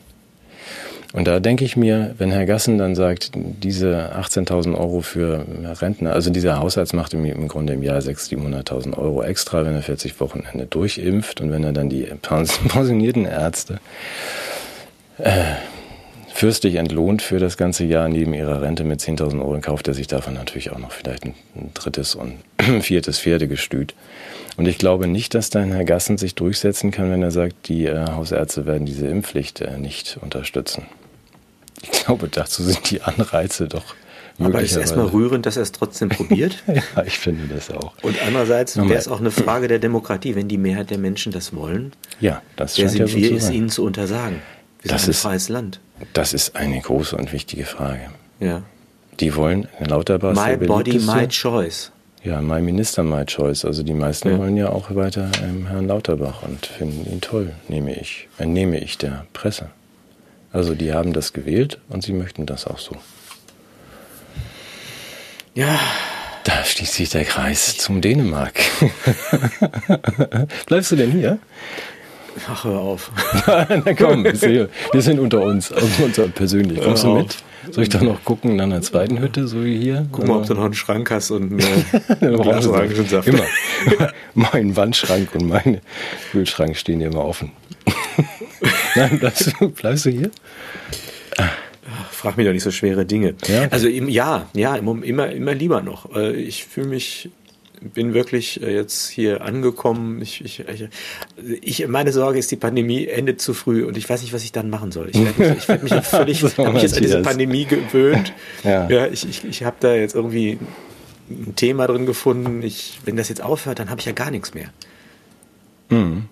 Und 1.14 1.28
da 1.28 1.42
denke 1.42 1.66
ich 1.66 1.76
mir, 1.76 2.16
wenn 2.18 2.32
Herr 2.32 2.46
Gassen 2.46 2.78
dann 2.78 2.96
sagt, 2.96 3.32
diese 3.36 4.16
18.000 4.16 4.78
Euro 4.78 5.02
für 5.02 5.46
Rentner, 5.82 6.14
also 6.14 6.30
dieser 6.30 6.60
Hausarzt 6.60 6.94
macht 6.94 7.14
im, 7.14 7.48
Grunde 7.50 7.74
im 7.74 7.84
Jahr 7.84 8.00
600.000, 8.00 8.66
700.000 8.66 8.98
Euro 8.98 9.22
extra, 9.22 9.66
wenn 9.66 9.76
er 9.76 9.82
40 9.82 10.20
Wochenende 10.22 10.68
durchimpft 10.68 11.42
und 11.42 11.52
wenn 11.52 11.64
er 11.64 11.74
dann 11.74 11.90
die 11.90 12.04
pensionierten 12.22 13.26
Ärzte 13.26 13.80
äh, 15.18 15.44
fürstlich 16.34 16.76
entlohnt 16.76 17.22
für 17.22 17.40
das 17.40 17.58
ganze 17.58 17.84
Jahr 17.84 18.08
neben 18.08 18.34
ihrer 18.34 18.62
Rente 18.62 18.86
mit 18.86 19.02
10.000 19.02 19.42
Euro, 19.42 19.60
kauft 19.60 19.90
er 19.90 19.94
sich 19.94 20.08
davon 20.08 20.34
natürlich 20.34 20.72
auch 20.72 20.80
noch 20.80 20.92
vielleicht 20.92 21.26
ein, 21.26 21.34
ein 21.56 21.72
drittes 21.74 22.16
und 22.16 22.36
viertes 22.82 23.20
Pferdegestüt. 23.20 23.96
Und 24.56 24.66
ich 24.66 24.78
glaube 24.78 25.08
nicht, 25.08 25.34
dass 25.34 25.50
dann 25.50 25.74
Herr 25.74 25.86
Gassen 25.86 26.18
sich 26.18 26.36
durchsetzen 26.36 26.92
kann, 26.92 27.12
wenn 27.12 27.22
er 27.22 27.32
sagt, 27.32 27.68
die 27.68 27.86
äh, 27.86 28.08
Hausärzte 28.12 28.66
werden 28.66 28.86
diese 28.86 29.08
Impfpflicht 29.08 29.60
äh, 29.60 29.78
nicht 29.78 30.18
unterstützen. 30.22 30.84
Ich 31.84 31.92
glaube, 31.92 32.28
dazu 32.30 32.64
sind 32.64 32.90
die 32.92 33.02
Anreize 33.02 33.68
doch. 33.68 33.96
Aber 34.40 34.62
es 34.62 34.72
ist 34.72 34.78
erstmal 34.78 35.08
rührend, 35.08 35.46
dass 35.46 35.58
er 35.58 35.64
es 35.64 35.72
trotzdem 35.72 36.10
probiert. 36.10 36.64
ja, 36.68 37.04
ich 37.04 37.20
finde 37.20 37.54
das 37.54 37.70
auch. 37.70 37.94
Und 38.02 38.16
andererseits 38.26 38.78
wäre 38.78 38.96
es 38.96 39.08
auch 39.08 39.20
eine 39.20 39.32
Frage 39.32 39.68
der 39.68 39.80
Demokratie, 39.80 40.36
wenn 40.36 40.48
die 40.48 40.58
Mehrheit 40.58 40.90
der 40.90 40.98
Menschen 40.98 41.32
das 41.32 41.56
wollen. 41.56 41.94
Ja, 42.20 42.42
das 42.56 42.78
Wer 42.78 42.90
sind 42.90 43.10
ja 43.10 43.16
wir, 43.16 43.36
es 43.36 43.50
ihnen 43.50 43.70
zu 43.70 43.84
untersagen? 43.84 44.42
Wir 44.82 44.92
das 44.92 45.02
sind 45.02 45.10
ein 45.10 45.12
ist, 45.12 45.22
freies 45.22 45.50
Land. 45.50 45.80
Das 46.14 46.34
ist 46.34 46.56
eine 46.56 46.80
große 46.80 47.16
und 47.16 47.32
wichtige 47.34 47.66
Frage. 47.66 48.10
Ja. 48.40 48.64
Die 49.20 49.36
wollen 49.36 49.68
Lauterbach. 49.80 50.34
My 50.34 50.58
body, 50.58 50.98
my 51.00 51.28
choice. 51.28 51.92
Ja, 52.24 52.42
my 52.42 52.62
Minister, 52.62 53.04
my 53.04 53.26
choice. 53.26 53.66
Also 53.66 53.84
die 53.84 53.94
meisten 53.94 54.30
ja. 54.30 54.38
wollen 54.38 54.58
ja 54.58 54.70
auch 54.70 54.94
weiter 54.96 55.32
ähm, 55.44 55.68
Herrn 55.68 55.88
Lauterbach 55.88 56.44
und 56.44 56.66
finden 56.66 57.12
ihn 57.12 57.22
toll, 57.22 57.54
nehme 57.68 58.00
ich, 58.00 58.28
entnehme 58.38 58.80
ich 58.80 58.98
der 58.98 59.26
Presse. 59.34 59.70
Also 60.52 60.76
die 60.76 60.94
haben 60.94 61.14
das 61.14 61.34
gewählt 61.34 61.80
und 61.90 62.04
sie 62.04 62.14
möchten 62.14 62.46
das 62.46 62.68
auch 62.68 62.80
so. 62.80 62.96
Ja. 65.54 65.80
Da 66.44 66.66
schließt 66.66 66.96
sich 66.96 67.10
der 67.12 67.24
Kreis 67.24 67.78
zum 67.78 68.02
Dänemark. 68.02 68.54
Bleibst 70.66 70.92
du 70.92 70.96
denn 70.96 71.12
hier? 71.12 71.38
Ach, 72.50 72.64
hör 72.64 72.80
auf. 72.80 73.12
Na 73.46 73.94
komm, 73.94 74.24
wir 74.24 75.02
sind 75.02 75.20
unter 75.20 75.42
uns, 75.42 75.72
also 75.72 76.04
unter 76.04 76.28
persönlich. 76.30 76.82
Kommst 76.82 77.04
du 77.04 77.16
mit? 77.16 77.38
Soll 77.70 77.84
ich 77.84 77.90
da 77.90 78.02
noch 78.02 78.24
gucken 78.24 78.54
in 78.54 78.62
einer 78.62 78.82
zweiten 78.82 79.20
Hütte, 79.20 79.48
so 79.48 79.64
wie 79.64 79.80
hier? 79.80 80.08
Guck 80.12 80.28
mal, 80.28 80.38
ob 80.38 80.48
du 80.48 80.56
noch 80.56 80.66
einen 80.66 80.74
Schrank 80.74 81.12
hast 81.12 81.30
und 81.30 81.64
eine 82.20 82.38
Glas 82.38 82.66
Orangensaft. 82.66 83.28
Immer. 83.28 83.46
mein 84.34 84.76
Wandschrank 84.76 85.36
und 85.36 85.48
mein 85.48 85.82
Kühlschrank 86.32 86.76
stehen 86.76 87.02
immer 87.02 87.24
offen. 87.24 87.52
Nein, 88.96 89.20
bleibst 89.20 89.54
du, 89.60 89.70
bleibst 89.70 90.06
du 90.06 90.10
hier? 90.10 90.32
Frag 92.12 92.38
mich 92.38 92.46
doch 92.46 92.54
nicht 92.54 92.64
so 92.64 92.72
schwere 92.72 93.06
Dinge. 93.06 93.36
Ja? 93.48 93.68
Also 93.72 93.88
ja, 93.88 94.50
ja, 94.54 94.76
immer, 94.76 95.32
immer 95.32 95.54
lieber 95.54 95.82
noch. 95.82 96.16
Ich 96.16 96.66
fühle 96.66 96.88
mich 96.88 97.30
bin 97.82 98.14
wirklich 98.14 98.62
äh, 98.62 98.74
jetzt 98.74 99.10
hier 99.10 99.42
angekommen. 99.42 100.22
Ich, 100.22 100.44
ich, 100.46 100.64
ich, 101.62 101.88
meine 101.88 102.12
Sorge 102.12 102.38
ist, 102.38 102.52
die 102.52 102.56
Pandemie 102.56 103.08
endet 103.08 103.42
zu 103.42 103.54
früh 103.54 103.84
und 103.84 103.98
ich 103.98 104.08
weiß 104.08 104.22
nicht, 104.22 104.34
was 104.34 104.44
ich 104.44 104.52
dann 104.52 104.70
machen 104.70 104.92
soll. 104.92 105.10
Ich 105.12 105.20
werde 105.20 105.40
mich, 105.42 105.58
ich 105.58 105.68
werd 105.68 105.84
mich 105.84 105.94
völlig, 106.04 106.40
so 106.40 106.50
habe 106.58 106.74
mich 106.74 106.84
jetzt 106.84 106.96
an 106.96 107.04
diese 107.04 107.22
Pandemie 107.22 107.66
gewöhnt. 107.66 108.34
ja. 108.64 108.88
ja, 108.88 109.08
ich, 109.08 109.28
ich, 109.28 109.44
ich 109.46 109.64
habe 109.64 109.78
da 109.80 109.96
jetzt 109.96 110.16
irgendwie 110.16 110.60
ein 111.30 111.56
Thema 111.56 111.88
drin 111.88 112.06
gefunden. 112.06 112.62
Ich, 112.62 113.00
wenn 113.06 113.16
das 113.16 113.30
jetzt 113.30 113.42
aufhört, 113.42 113.80
dann 113.80 113.90
habe 113.90 114.00
ich 114.00 114.06
ja 114.06 114.12
gar 114.12 114.30
nichts 114.30 114.54
mehr. 114.54 114.70
Mhm. 115.90 116.26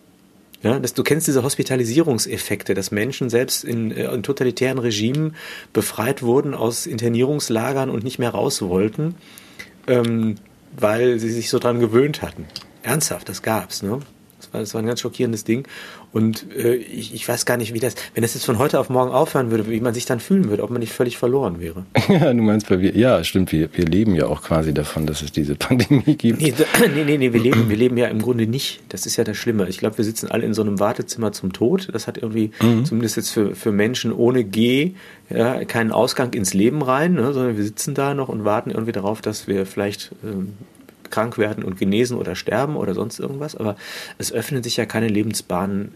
Ja, 0.62 0.78
dass 0.78 0.94
du 0.94 1.04
kennst 1.04 1.28
diese 1.28 1.44
Hospitalisierungseffekte, 1.44 2.74
dass 2.74 2.92
Menschen 2.92 3.30
selbst 3.30 3.64
in, 3.64 3.92
äh, 3.92 4.14
in 4.14 4.24
totalitären 4.24 4.78
Regimen 4.78 5.36
befreit 5.72 6.22
wurden 6.22 6.54
aus 6.54 6.86
Internierungslagern 6.86 7.90
und 7.90 8.04
nicht 8.04 8.20
mehr 8.20 8.32
raus 8.32 8.62
wollten. 8.62 9.16
Ähm, 9.88 10.36
weil 10.78 11.20
sie 11.20 11.32
sich 11.32 11.50
so 11.50 11.60
dran 11.60 11.80
gewöhnt 11.80 12.22
hatten. 12.22 12.46
Ernsthaft, 12.84 13.30
das 13.30 13.42
gab's, 13.42 13.82
ne? 13.82 14.00
Das 14.50 14.54
war, 14.54 14.60
das 14.62 14.74
war 14.74 14.82
ein 14.82 14.88
ganz 14.88 15.02
schockierendes 15.02 15.44
Ding. 15.44 15.68
Und 16.12 16.48
äh, 16.56 16.76
ich, 16.76 17.14
ich 17.14 17.28
weiß 17.28 17.46
gar 17.46 17.58
nicht, 17.58 17.74
wie 17.74 17.80
das, 17.80 17.96
wenn 18.16 18.24
das 18.24 18.34
jetzt 18.34 18.46
von 18.46 18.58
heute 18.58 18.80
auf 18.80 18.90
morgen 18.90 19.12
aufhören 19.12 19.52
würde, 19.52 19.70
wie 19.70 19.80
man 19.80 19.94
sich 19.94 20.06
dann 20.06 20.20
fühlen 20.20 20.50
würde, 20.50 20.64
ob 20.64 20.72
man 20.72 20.80
nicht 20.80 20.94
völlig 20.94 21.18
verloren 21.18 21.60
wäre. 21.60 21.86
Ja, 22.10 22.34
du 22.34 22.42
meinst, 22.42 22.70
weil 22.72 22.82
wir, 22.82 22.98
ja, 22.98 23.24
stimmt, 23.24 23.52
wir, 23.52 23.70
wir 23.72 23.86
leben 23.86 24.16
ja 24.16 24.26
auch 24.26 24.42
quasi 24.42 24.74
davon, 24.74 25.06
dass 25.06 25.22
es 25.22 25.32
diese 25.32 25.56
Pandemie 25.60 26.16
gibt. 26.16 26.42
Nee, 26.42 26.54
nee, 26.96 27.04
nee, 27.04 27.18
nee 27.18 27.34
wir, 27.34 27.40
leben, 27.40 27.70
wir 27.70 27.78
leben 27.78 27.98
ja 27.98 28.08
im 28.08 28.20
Grunde 28.20 28.48
nicht. 28.48 28.82
Das 28.90 29.06
ist 29.06 29.16
ja 29.16 29.24
das 29.24 29.38
Schlimme. 29.38 29.70
Ich 29.70 29.78
glaube, 29.78 29.98
wir 30.00 30.06
sitzen 30.06 30.30
alle 30.32 30.46
in 30.46 30.56
so 30.56 30.64
einem 30.64 30.80
Wartezimmer 30.80 31.32
zum 31.32 31.54
Tod. 31.54 31.90
Das 31.94 32.08
hat 32.08 32.18
irgendwie, 32.18 32.52
mhm. 32.62 32.86
zumindest 32.86 33.18
jetzt 33.18 33.30
für, 33.30 33.56
für 33.56 33.72
Menschen 33.72 34.12
ohne 34.12 34.44
G, 34.44 34.94
ja, 35.30 35.64
keinen 35.66 35.92
Ausgang 35.92 36.34
ins 36.34 36.56
Leben 36.56 36.82
rein, 36.82 37.14
ne, 37.14 37.32
sondern 37.34 37.56
wir 37.56 37.64
sitzen 37.64 37.94
da 37.94 38.16
noch 38.16 38.30
und 38.30 38.44
warten 38.44 38.72
irgendwie 38.72 38.92
darauf, 38.92 39.22
dass 39.22 39.48
wir 39.48 39.68
vielleicht 39.68 40.12
ähm, 40.24 40.54
krank 41.10 41.38
werden 41.38 41.64
und 41.64 41.78
genesen 41.78 42.18
oder 42.18 42.36
sterben 42.36 42.76
oder 42.76 42.94
sonst 42.94 43.20
irgendwas. 43.20 43.56
Aber 43.56 43.76
es 44.18 44.32
öffnen 44.32 44.64
sich 44.64 44.78
ja 44.78 44.86
keine 44.86 45.08
Lebensbahnen 45.08 45.92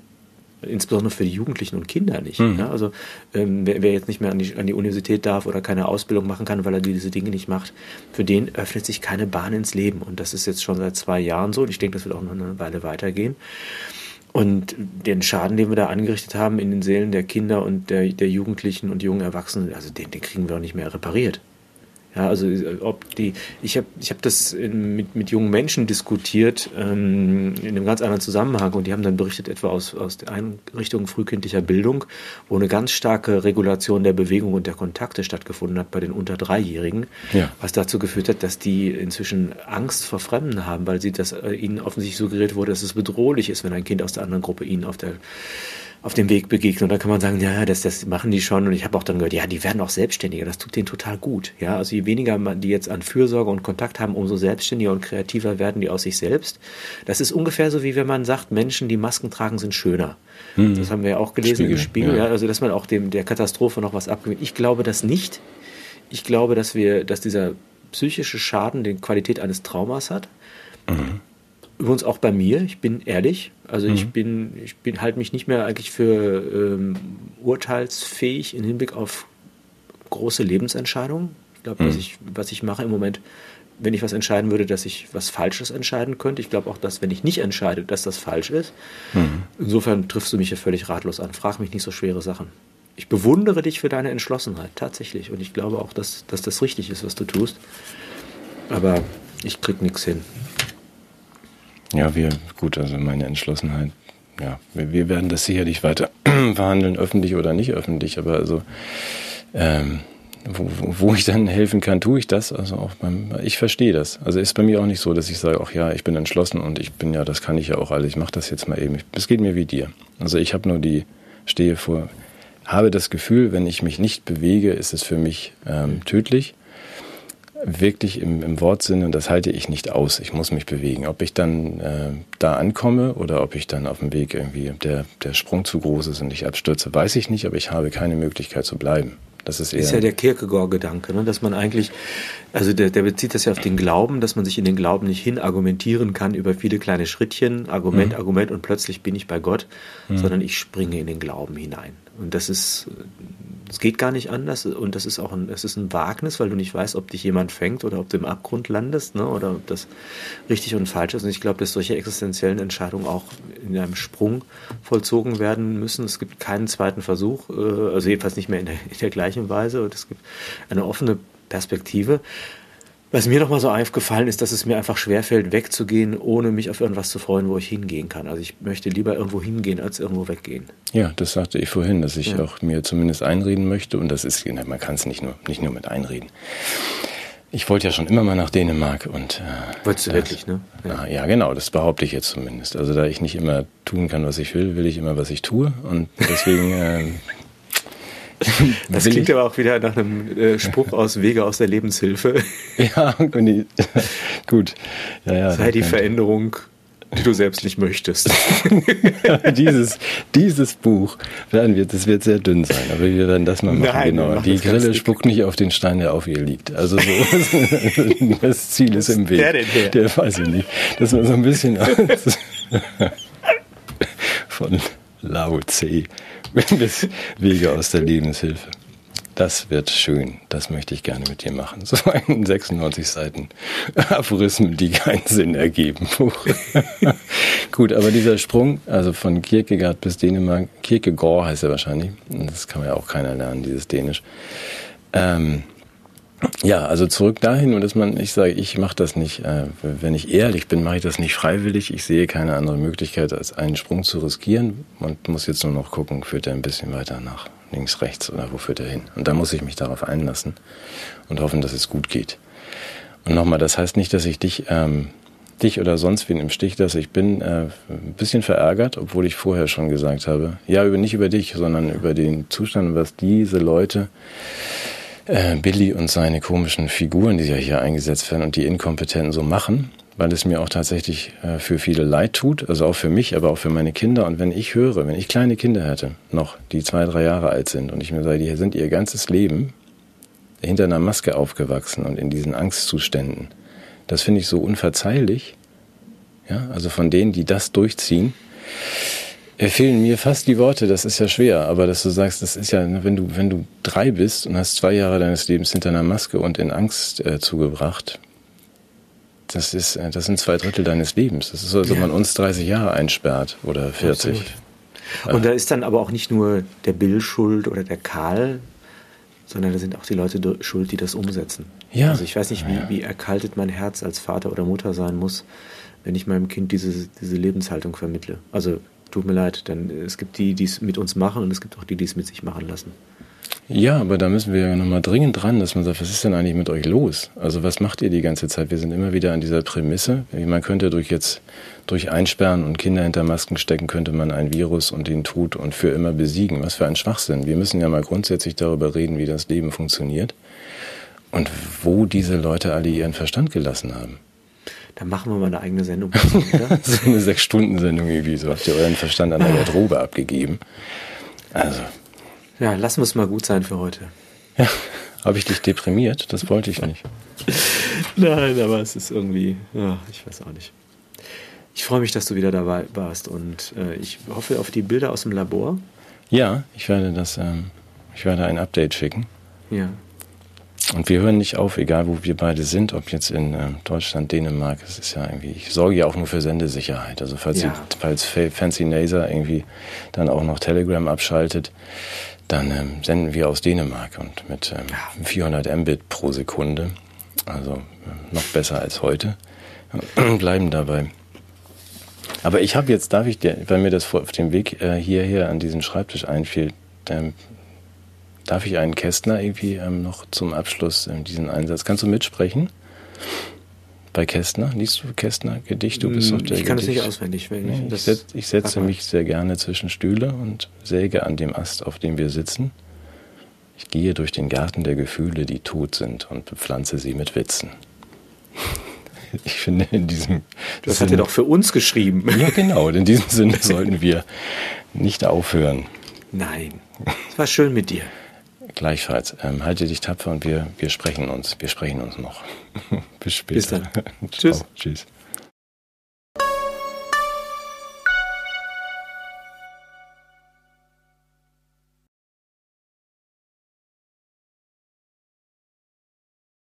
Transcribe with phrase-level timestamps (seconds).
[0.68, 2.40] insbesondere für die Jugendlichen und Kinder nicht.
[2.40, 2.60] Mhm.
[2.60, 2.92] Ja, also
[3.34, 6.28] ähm, wer, wer, jetzt nicht mehr an die, an die Universität darf oder keine Ausbildung
[6.28, 7.74] machen kann, weil er diese Dinge nicht macht,
[8.12, 10.02] für den öffnet sich keine Bahn ins Leben.
[10.02, 12.22] Und das ist jetzt schon seit zwei Jahren so und ich denke, das wird auch
[12.22, 13.36] noch eine Weile weitergehen.
[14.32, 18.08] Und den Schaden, den wir da angerichtet haben in den Seelen der Kinder und der,
[18.10, 21.40] der Jugendlichen und jungen Erwachsenen, also den, den kriegen wir auch nicht mehr repariert.
[22.16, 22.48] Ja, also
[22.82, 23.34] ob die,
[23.64, 28.02] ich habe ich hab das in, mit, mit jungen Menschen diskutiert ähm, in einem ganz
[28.02, 32.06] anderen Zusammenhang und die haben dann berichtet etwa aus, aus der Einrichtung frühkindlicher Bildung,
[32.50, 36.38] wo eine ganz starke Regulation der Bewegung und der Kontakte stattgefunden hat bei den unter
[36.38, 37.52] Dreijährigen, ja.
[37.60, 41.54] was dazu geführt hat, dass die inzwischen Angst vor Fremden haben, weil sie das äh,
[41.54, 44.66] ihnen offensichtlich suggeriert wurde, dass es bedrohlich ist, wenn ein Kind aus der anderen Gruppe
[44.66, 45.14] ihnen auf der
[46.04, 46.84] auf dem Weg begegnen.
[46.84, 48.68] Und da kann man sagen, ja, das, das machen die schon.
[48.68, 50.44] Und ich habe auch dann gehört, ja, die werden auch selbstständiger.
[50.44, 51.54] Das tut denen total gut.
[51.62, 55.02] Ja, also je weniger man die jetzt an Fürsorge und Kontakt haben, umso selbstständiger und
[55.02, 56.60] kreativer werden die aus sich selbst.
[57.06, 60.18] Das ist ungefähr so, wie wenn man sagt, Menschen, die Masken tragen, sind schöner.
[60.58, 60.76] Mhm.
[60.76, 62.18] Das haben wir ja auch gelesen Spiegel, im Spiegel.
[62.18, 62.26] Ja.
[62.26, 62.32] ja.
[62.32, 64.42] also dass man auch dem der Katastrophe noch was abgewinnt.
[64.42, 65.40] Ich glaube das nicht.
[66.10, 67.54] Ich glaube, dass wir, dass dieser
[67.94, 70.28] psychische Schaden die Qualität eines Traumas hat.
[70.90, 71.22] Mhm.
[71.80, 73.52] Übrigens auch bei mir, ich bin ehrlich.
[73.68, 73.96] Also mhm.
[73.96, 76.96] ich bin, ich bin halte mich nicht mehr eigentlich für ähm,
[77.42, 79.26] urteilsfähig im Hinblick auf
[80.10, 81.36] große Lebensentscheidungen.
[81.56, 81.88] Ich glaube, mhm.
[81.90, 83.20] was, ich, was ich mache im Moment,
[83.80, 86.42] wenn ich was entscheiden würde, dass ich was Falsches entscheiden könnte.
[86.42, 88.74] Ich glaube auch, dass wenn ich nicht entscheide, dass das falsch ist.
[89.14, 89.44] Mhm.
[89.60, 91.34] Insofern triffst du mich ja völlig ratlos an.
[91.34, 92.48] Frag mich nicht so schwere Sachen.
[92.96, 95.32] Ich bewundere dich für deine Entschlossenheit, tatsächlich.
[95.32, 97.58] Und ich glaube auch, dass, dass das richtig ist, was du tust.
[98.70, 99.02] Aber
[99.44, 100.22] ich krieg nichts hin.
[101.94, 103.92] Ja, wir, gut, also meine Entschlossenheit,
[104.42, 108.64] ja, wir, wir werden das sicherlich weiter verhandeln, öffentlich oder nicht öffentlich, aber also,
[109.54, 110.00] ähm,
[110.50, 112.52] wo, wo ich dann helfen kann, tue ich das.
[112.52, 114.20] Also auch beim, ich verstehe das.
[114.26, 116.60] Also ist bei mir auch nicht so, dass ich sage, ach ja, ich bin entschlossen
[116.60, 118.08] und ich bin ja, das kann ich ja auch alles.
[118.08, 118.98] Ich mache das jetzt mal eben.
[119.14, 119.90] Es geht mir wie dir.
[120.20, 121.06] Also ich habe nur die,
[121.46, 122.10] stehe vor,
[122.66, 126.56] habe das Gefühl, wenn ich mich nicht bewege, ist es für mich ähm, tödlich.
[127.66, 130.20] Wirklich im, im Wortsinne, und das halte ich nicht aus.
[130.20, 131.08] Ich muss mich bewegen.
[131.08, 132.10] Ob ich dann äh,
[132.40, 136.08] da ankomme oder ob ich dann auf dem Weg irgendwie der, der Sprung zu groß
[136.08, 139.18] ist und ich abstürze, weiß ich nicht, aber ich habe keine Möglichkeit zu bleiben.
[139.46, 141.24] Das ist, eher ist ja der Kierkegaard-Gedanke, ne?
[141.24, 141.92] dass man eigentlich,
[142.54, 145.08] also der, der bezieht das ja auf den Glauben, dass man sich in den Glauben
[145.08, 148.20] nicht hin argumentieren kann über viele kleine Schrittchen, Argument, mhm.
[148.20, 149.68] Argument und plötzlich bin ich bei Gott,
[150.08, 150.20] mhm.
[150.20, 151.94] sondern ich springe in den Glauben hinein.
[152.20, 152.88] Und das ist,
[153.72, 156.50] es geht gar nicht anders und das ist auch ein, es ist ein Wagnis, weil
[156.50, 159.28] du nicht weißt, ob dich jemand fängt oder ob du im Abgrund landest, ne?
[159.28, 159.88] oder ob das
[160.48, 161.24] richtig und falsch ist.
[161.24, 163.24] Und ich glaube, dass solche existenziellen Entscheidungen auch
[163.68, 164.46] in einem Sprung
[164.84, 166.06] vollzogen werden müssen.
[166.06, 169.50] Es gibt keinen zweiten Versuch, äh, also jedenfalls nicht mehr in der, in der gleichen
[169.50, 169.84] Weise.
[169.84, 170.22] Und es gibt
[170.70, 171.18] eine offene
[171.54, 172.20] Perspektive.
[173.12, 176.82] Was mir nochmal so aufgefallen ist, dass es mir einfach schwerfällt, wegzugehen, ohne mich auf
[176.82, 178.26] irgendwas zu freuen, wo ich hingehen kann.
[178.26, 180.66] Also ich möchte lieber irgendwo hingehen, als irgendwo weggehen.
[180.94, 182.40] Ja, das sagte ich vorhin, dass ich ja.
[182.40, 184.00] auch mir zumindest einreden möchte.
[184.00, 186.30] Und das ist, man kann es nicht nur, nicht nur mit einreden.
[187.52, 189.42] Ich wollte ja schon immer mal nach Dänemark und.
[189.42, 190.60] Äh, Wolltest du das, wirklich, ne?
[190.84, 191.06] Ja.
[191.06, 192.76] ja, genau, das behaupte ich jetzt zumindest.
[192.76, 195.44] Also da ich nicht immer tun kann, was ich will, will ich immer, was ich
[195.44, 195.72] tue.
[195.84, 197.12] Und deswegen äh,
[198.90, 202.36] Das klingt aber auch wieder nach einem äh, Spruch aus Wege aus der Lebenshilfe.
[202.78, 203.16] Ja,
[204.48, 204.76] gut.
[205.26, 206.56] Ja, ja, Sei die Veränderung,
[207.18, 208.30] die du selbst nicht möchtest.
[209.56, 210.00] dieses,
[210.34, 211.18] dieses Buch
[211.52, 213.92] werden wir, das wird sehr dünn sein, aber wir werden das mal machen.
[213.94, 214.42] Nein, genau.
[214.42, 216.76] Die Grille spuckt nicht auf den Stein, der auf ihr liegt.
[216.76, 219.40] Also so, das Ziel ist im Weg.
[219.40, 219.90] Der denn her?
[219.90, 220.68] Der weiß ich nicht.
[221.00, 221.78] Das war so ein bisschen
[224.48, 224.80] von
[225.22, 226.04] Lao Tse.
[227.40, 228.70] Wege aus der Lebenshilfe.
[229.36, 230.36] Das wird schön.
[230.50, 231.84] Das möchte ich gerne mit dir machen.
[231.86, 233.50] So ein 96 Seiten
[233.96, 236.08] Aphorismen, die keinen Sinn ergeben.
[237.72, 242.12] Gut, aber dieser Sprung, also von Kierkegaard bis Dänemark, Kierkegaard heißt er wahrscheinlich.
[242.30, 244.22] Das kann ja auch keiner lernen, dieses Dänisch.
[245.14, 245.64] Ähm,
[246.64, 250.16] ja, also zurück dahin und dass man, ich sage, ich mache das nicht, äh, wenn
[250.16, 251.94] ich ehrlich bin, mache ich das nicht freiwillig.
[251.94, 255.92] Ich sehe keine andere Möglichkeit, als einen Sprung zu riskieren und muss jetzt nur noch
[255.92, 259.02] gucken, führt er ein bisschen weiter nach links, rechts oder wo führt er hin.
[259.16, 260.54] Und da muss ich mich darauf einlassen
[261.30, 262.38] und hoffen, dass es gut geht.
[263.26, 265.10] Und nochmal, das heißt nicht, dass ich dich, ähm,
[265.62, 267.00] dich oder sonst wen im Stich lasse.
[267.00, 271.14] Ich bin äh, ein bisschen verärgert, obwohl ich vorher schon gesagt habe, ja, über, nicht
[271.14, 274.10] über dich, sondern über den Zustand, was diese Leute
[275.26, 279.44] äh, Billy und seine komischen Figuren, die ja hier eingesetzt werden und die Inkompetenten so
[279.44, 283.36] machen, weil es mir auch tatsächlich äh, für viele leid tut, also auch für mich,
[283.36, 284.26] aber auch für meine Kinder.
[284.26, 287.70] Und wenn ich höre, wenn ich kleine Kinder hätte, noch, die zwei, drei Jahre alt
[287.70, 289.74] sind, und ich mir sage, die sind ihr ganzes Leben
[290.62, 293.48] hinter einer Maske aufgewachsen und in diesen Angstzuständen,
[294.08, 295.56] das finde ich so unverzeihlich.
[296.50, 298.34] Ja, also von denen, die das durchziehen,
[299.58, 302.72] fehlen mir fast die Worte, das ist ja schwer, aber dass du sagst, das ist
[302.72, 306.04] ja, wenn du, wenn du drei bist und hast zwei Jahre deines Lebens hinter einer
[306.04, 308.20] Maske und in Angst äh, zugebracht,
[309.48, 311.52] das ist, äh, das sind zwei Drittel deines Lebens.
[311.52, 314.32] Das ist so, als ob man uns 30 Jahre einsperrt oder 40.
[314.32, 315.36] Absolut.
[315.36, 318.60] Und da ist dann aber auch nicht nur der Bill schuld oder der Karl,
[319.46, 321.66] sondern da sind auch die Leute schuld, die das umsetzen.
[321.92, 322.10] Ja.
[322.10, 325.44] Also ich weiß nicht, wie, wie erkaltet mein Herz als Vater oder Mutter sein muss,
[326.04, 328.40] wenn ich meinem Kind diese, diese Lebenshaltung vermittle.
[328.52, 328.80] Also
[329.14, 331.78] tut mir leid, denn es gibt die, die es mit uns machen und es gibt
[331.78, 332.92] auch die, die es mit sich machen lassen.
[333.70, 336.34] Ja, aber da müssen wir ja nochmal dringend dran, dass man sagt, was ist denn
[336.34, 337.30] eigentlich mit euch los?
[337.36, 338.72] Also was macht ihr die ganze Zeit?
[338.72, 340.26] Wir sind immer wieder an dieser Prämisse.
[340.34, 341.42] Man könnte durch jetzt,
[341.86, 345.74] durch Einsperren und Kinder hinter Masken stecken, könnte man ein Virus und den Tod und
[345.74, 346.62] für immer besiegen.
[346.62, 347.46] Was für ein Schwachsinn.
[347.46, 350.34] Wir müssen ja mal grundsätzlich darüber reden, wie das Leben funktioniert
[351.32, 351.50] und
[351.84, 354.18] wo diese Leute alle ihren Verstand gelassen haben.
[354.96, 356.12] Da machen wir mal eine eigene Sendung.
[356.84, 358.38] so eine Sechs-Stunden-Sendung irgendwie.
[358.38, 360.60] So habt ihr euren Verstand an der Garderobe abgegeben.
[361.54, 361.82] Also.
[362.60, 364.02] Ja, lassen wir es mal gut sein für heute.
[364.58, 364.68] Ja,
[365.26, 366.32] habe ich dich deprimiert?
[366.32, 367.04] Das wollte ich nicht.
[368.16, 370.72] Nein, aber es ist irgendwie, ja, ich weiß auch nicht.
[371.76, 375.12] Ich freue mich, dass du wieder dabei warst und äh, ich hoffe auf die Bilder
[375.12, 375.80] aus dem Labor.
[376.30, 377.72] Ja, ich werde das, ähm,
[378.16, 379.26] ich werde ein Update schicken.
[379.72, 379.90] Ja.
[380.94, 384.32] Und wir hören nicht auf, egal wo wir beide sind, ob jetzt in äh, Deutschland,
[384.32, 387.22] Dänemark, es ist ja irgendwie, ich sorge ja auch nur für Sendesicherheit.
[387.22, 387.74] Also falls, ja.
[387.92, 389.64] die, falls Fancy Naser irgendwie
[390.12, 391.72] dann auch noch Telegram abschaltet,
[392.48, 396.92] dann ähm, senden wir aus Dänemark und mit ähm, 400 Mbit pro Sekunde,
[397.46, 399.38] also äh, noch besser als heute,
[400.38, 401.10] bleiben dabei.
[402.44, 405.50] Aber ich habe jetzt, darf ich dir, weil mir das auf dem Weg äh, hierher
[405.50, 406.74] an diesen Schreibtisch einfiel,
[407.10, 407.34] ähm,
[408.46, 411.86] darf ich einen Kästner irgendwie ähm, noch zum Abschluss ähm, diesen Einsatz?
[411.86, 412.70] Kannst du mitsprechen?
[414.14, 414.72] Bei Kästner?
[414.76, 416.04] Liest du Kästner Gedicht?
[416.04, 417.50] Du bist doch der Ich kann es nicht auswendig.
[417.50, 421.56] Wenn nee, ich, setz, ich setze mich sehr gerne zwischen Stühle und säge an dem
[421.56, 422.72] Ast, auf dem wir sitzen.
[423.76, 427.70] Ich gehe durch den Garten der Gefühle, die tot sind, und bepflanze sie mit Witzen.
[429.46, 430.44] Ich finde in diesem.
[430.84, 432.24] Das Sinn, hat er doch für uns geschrieben.
[432.40, 432.90] Ja, genau.
[432.90, 434.26] In diesem Sinne sollten wir
[434.94, 435.88] nicht aufhören.
[436.32, 436.82] Nein.
[437.32, 438.04] Es war schön mit dir.
[438.76, 439.36] Gleichfalls.
[439.44, 441.58] Ähm, halte dich tapfer und wir, wir sprechen uns.
[441.60, 442.42] Wir sprechen uns noch.
[443.20, 443.80] Bis später.
[443.80, 444.30] Bis dann.
[444.32, 444.66] Tschüss.
[444.76, 445.06] Tschüss.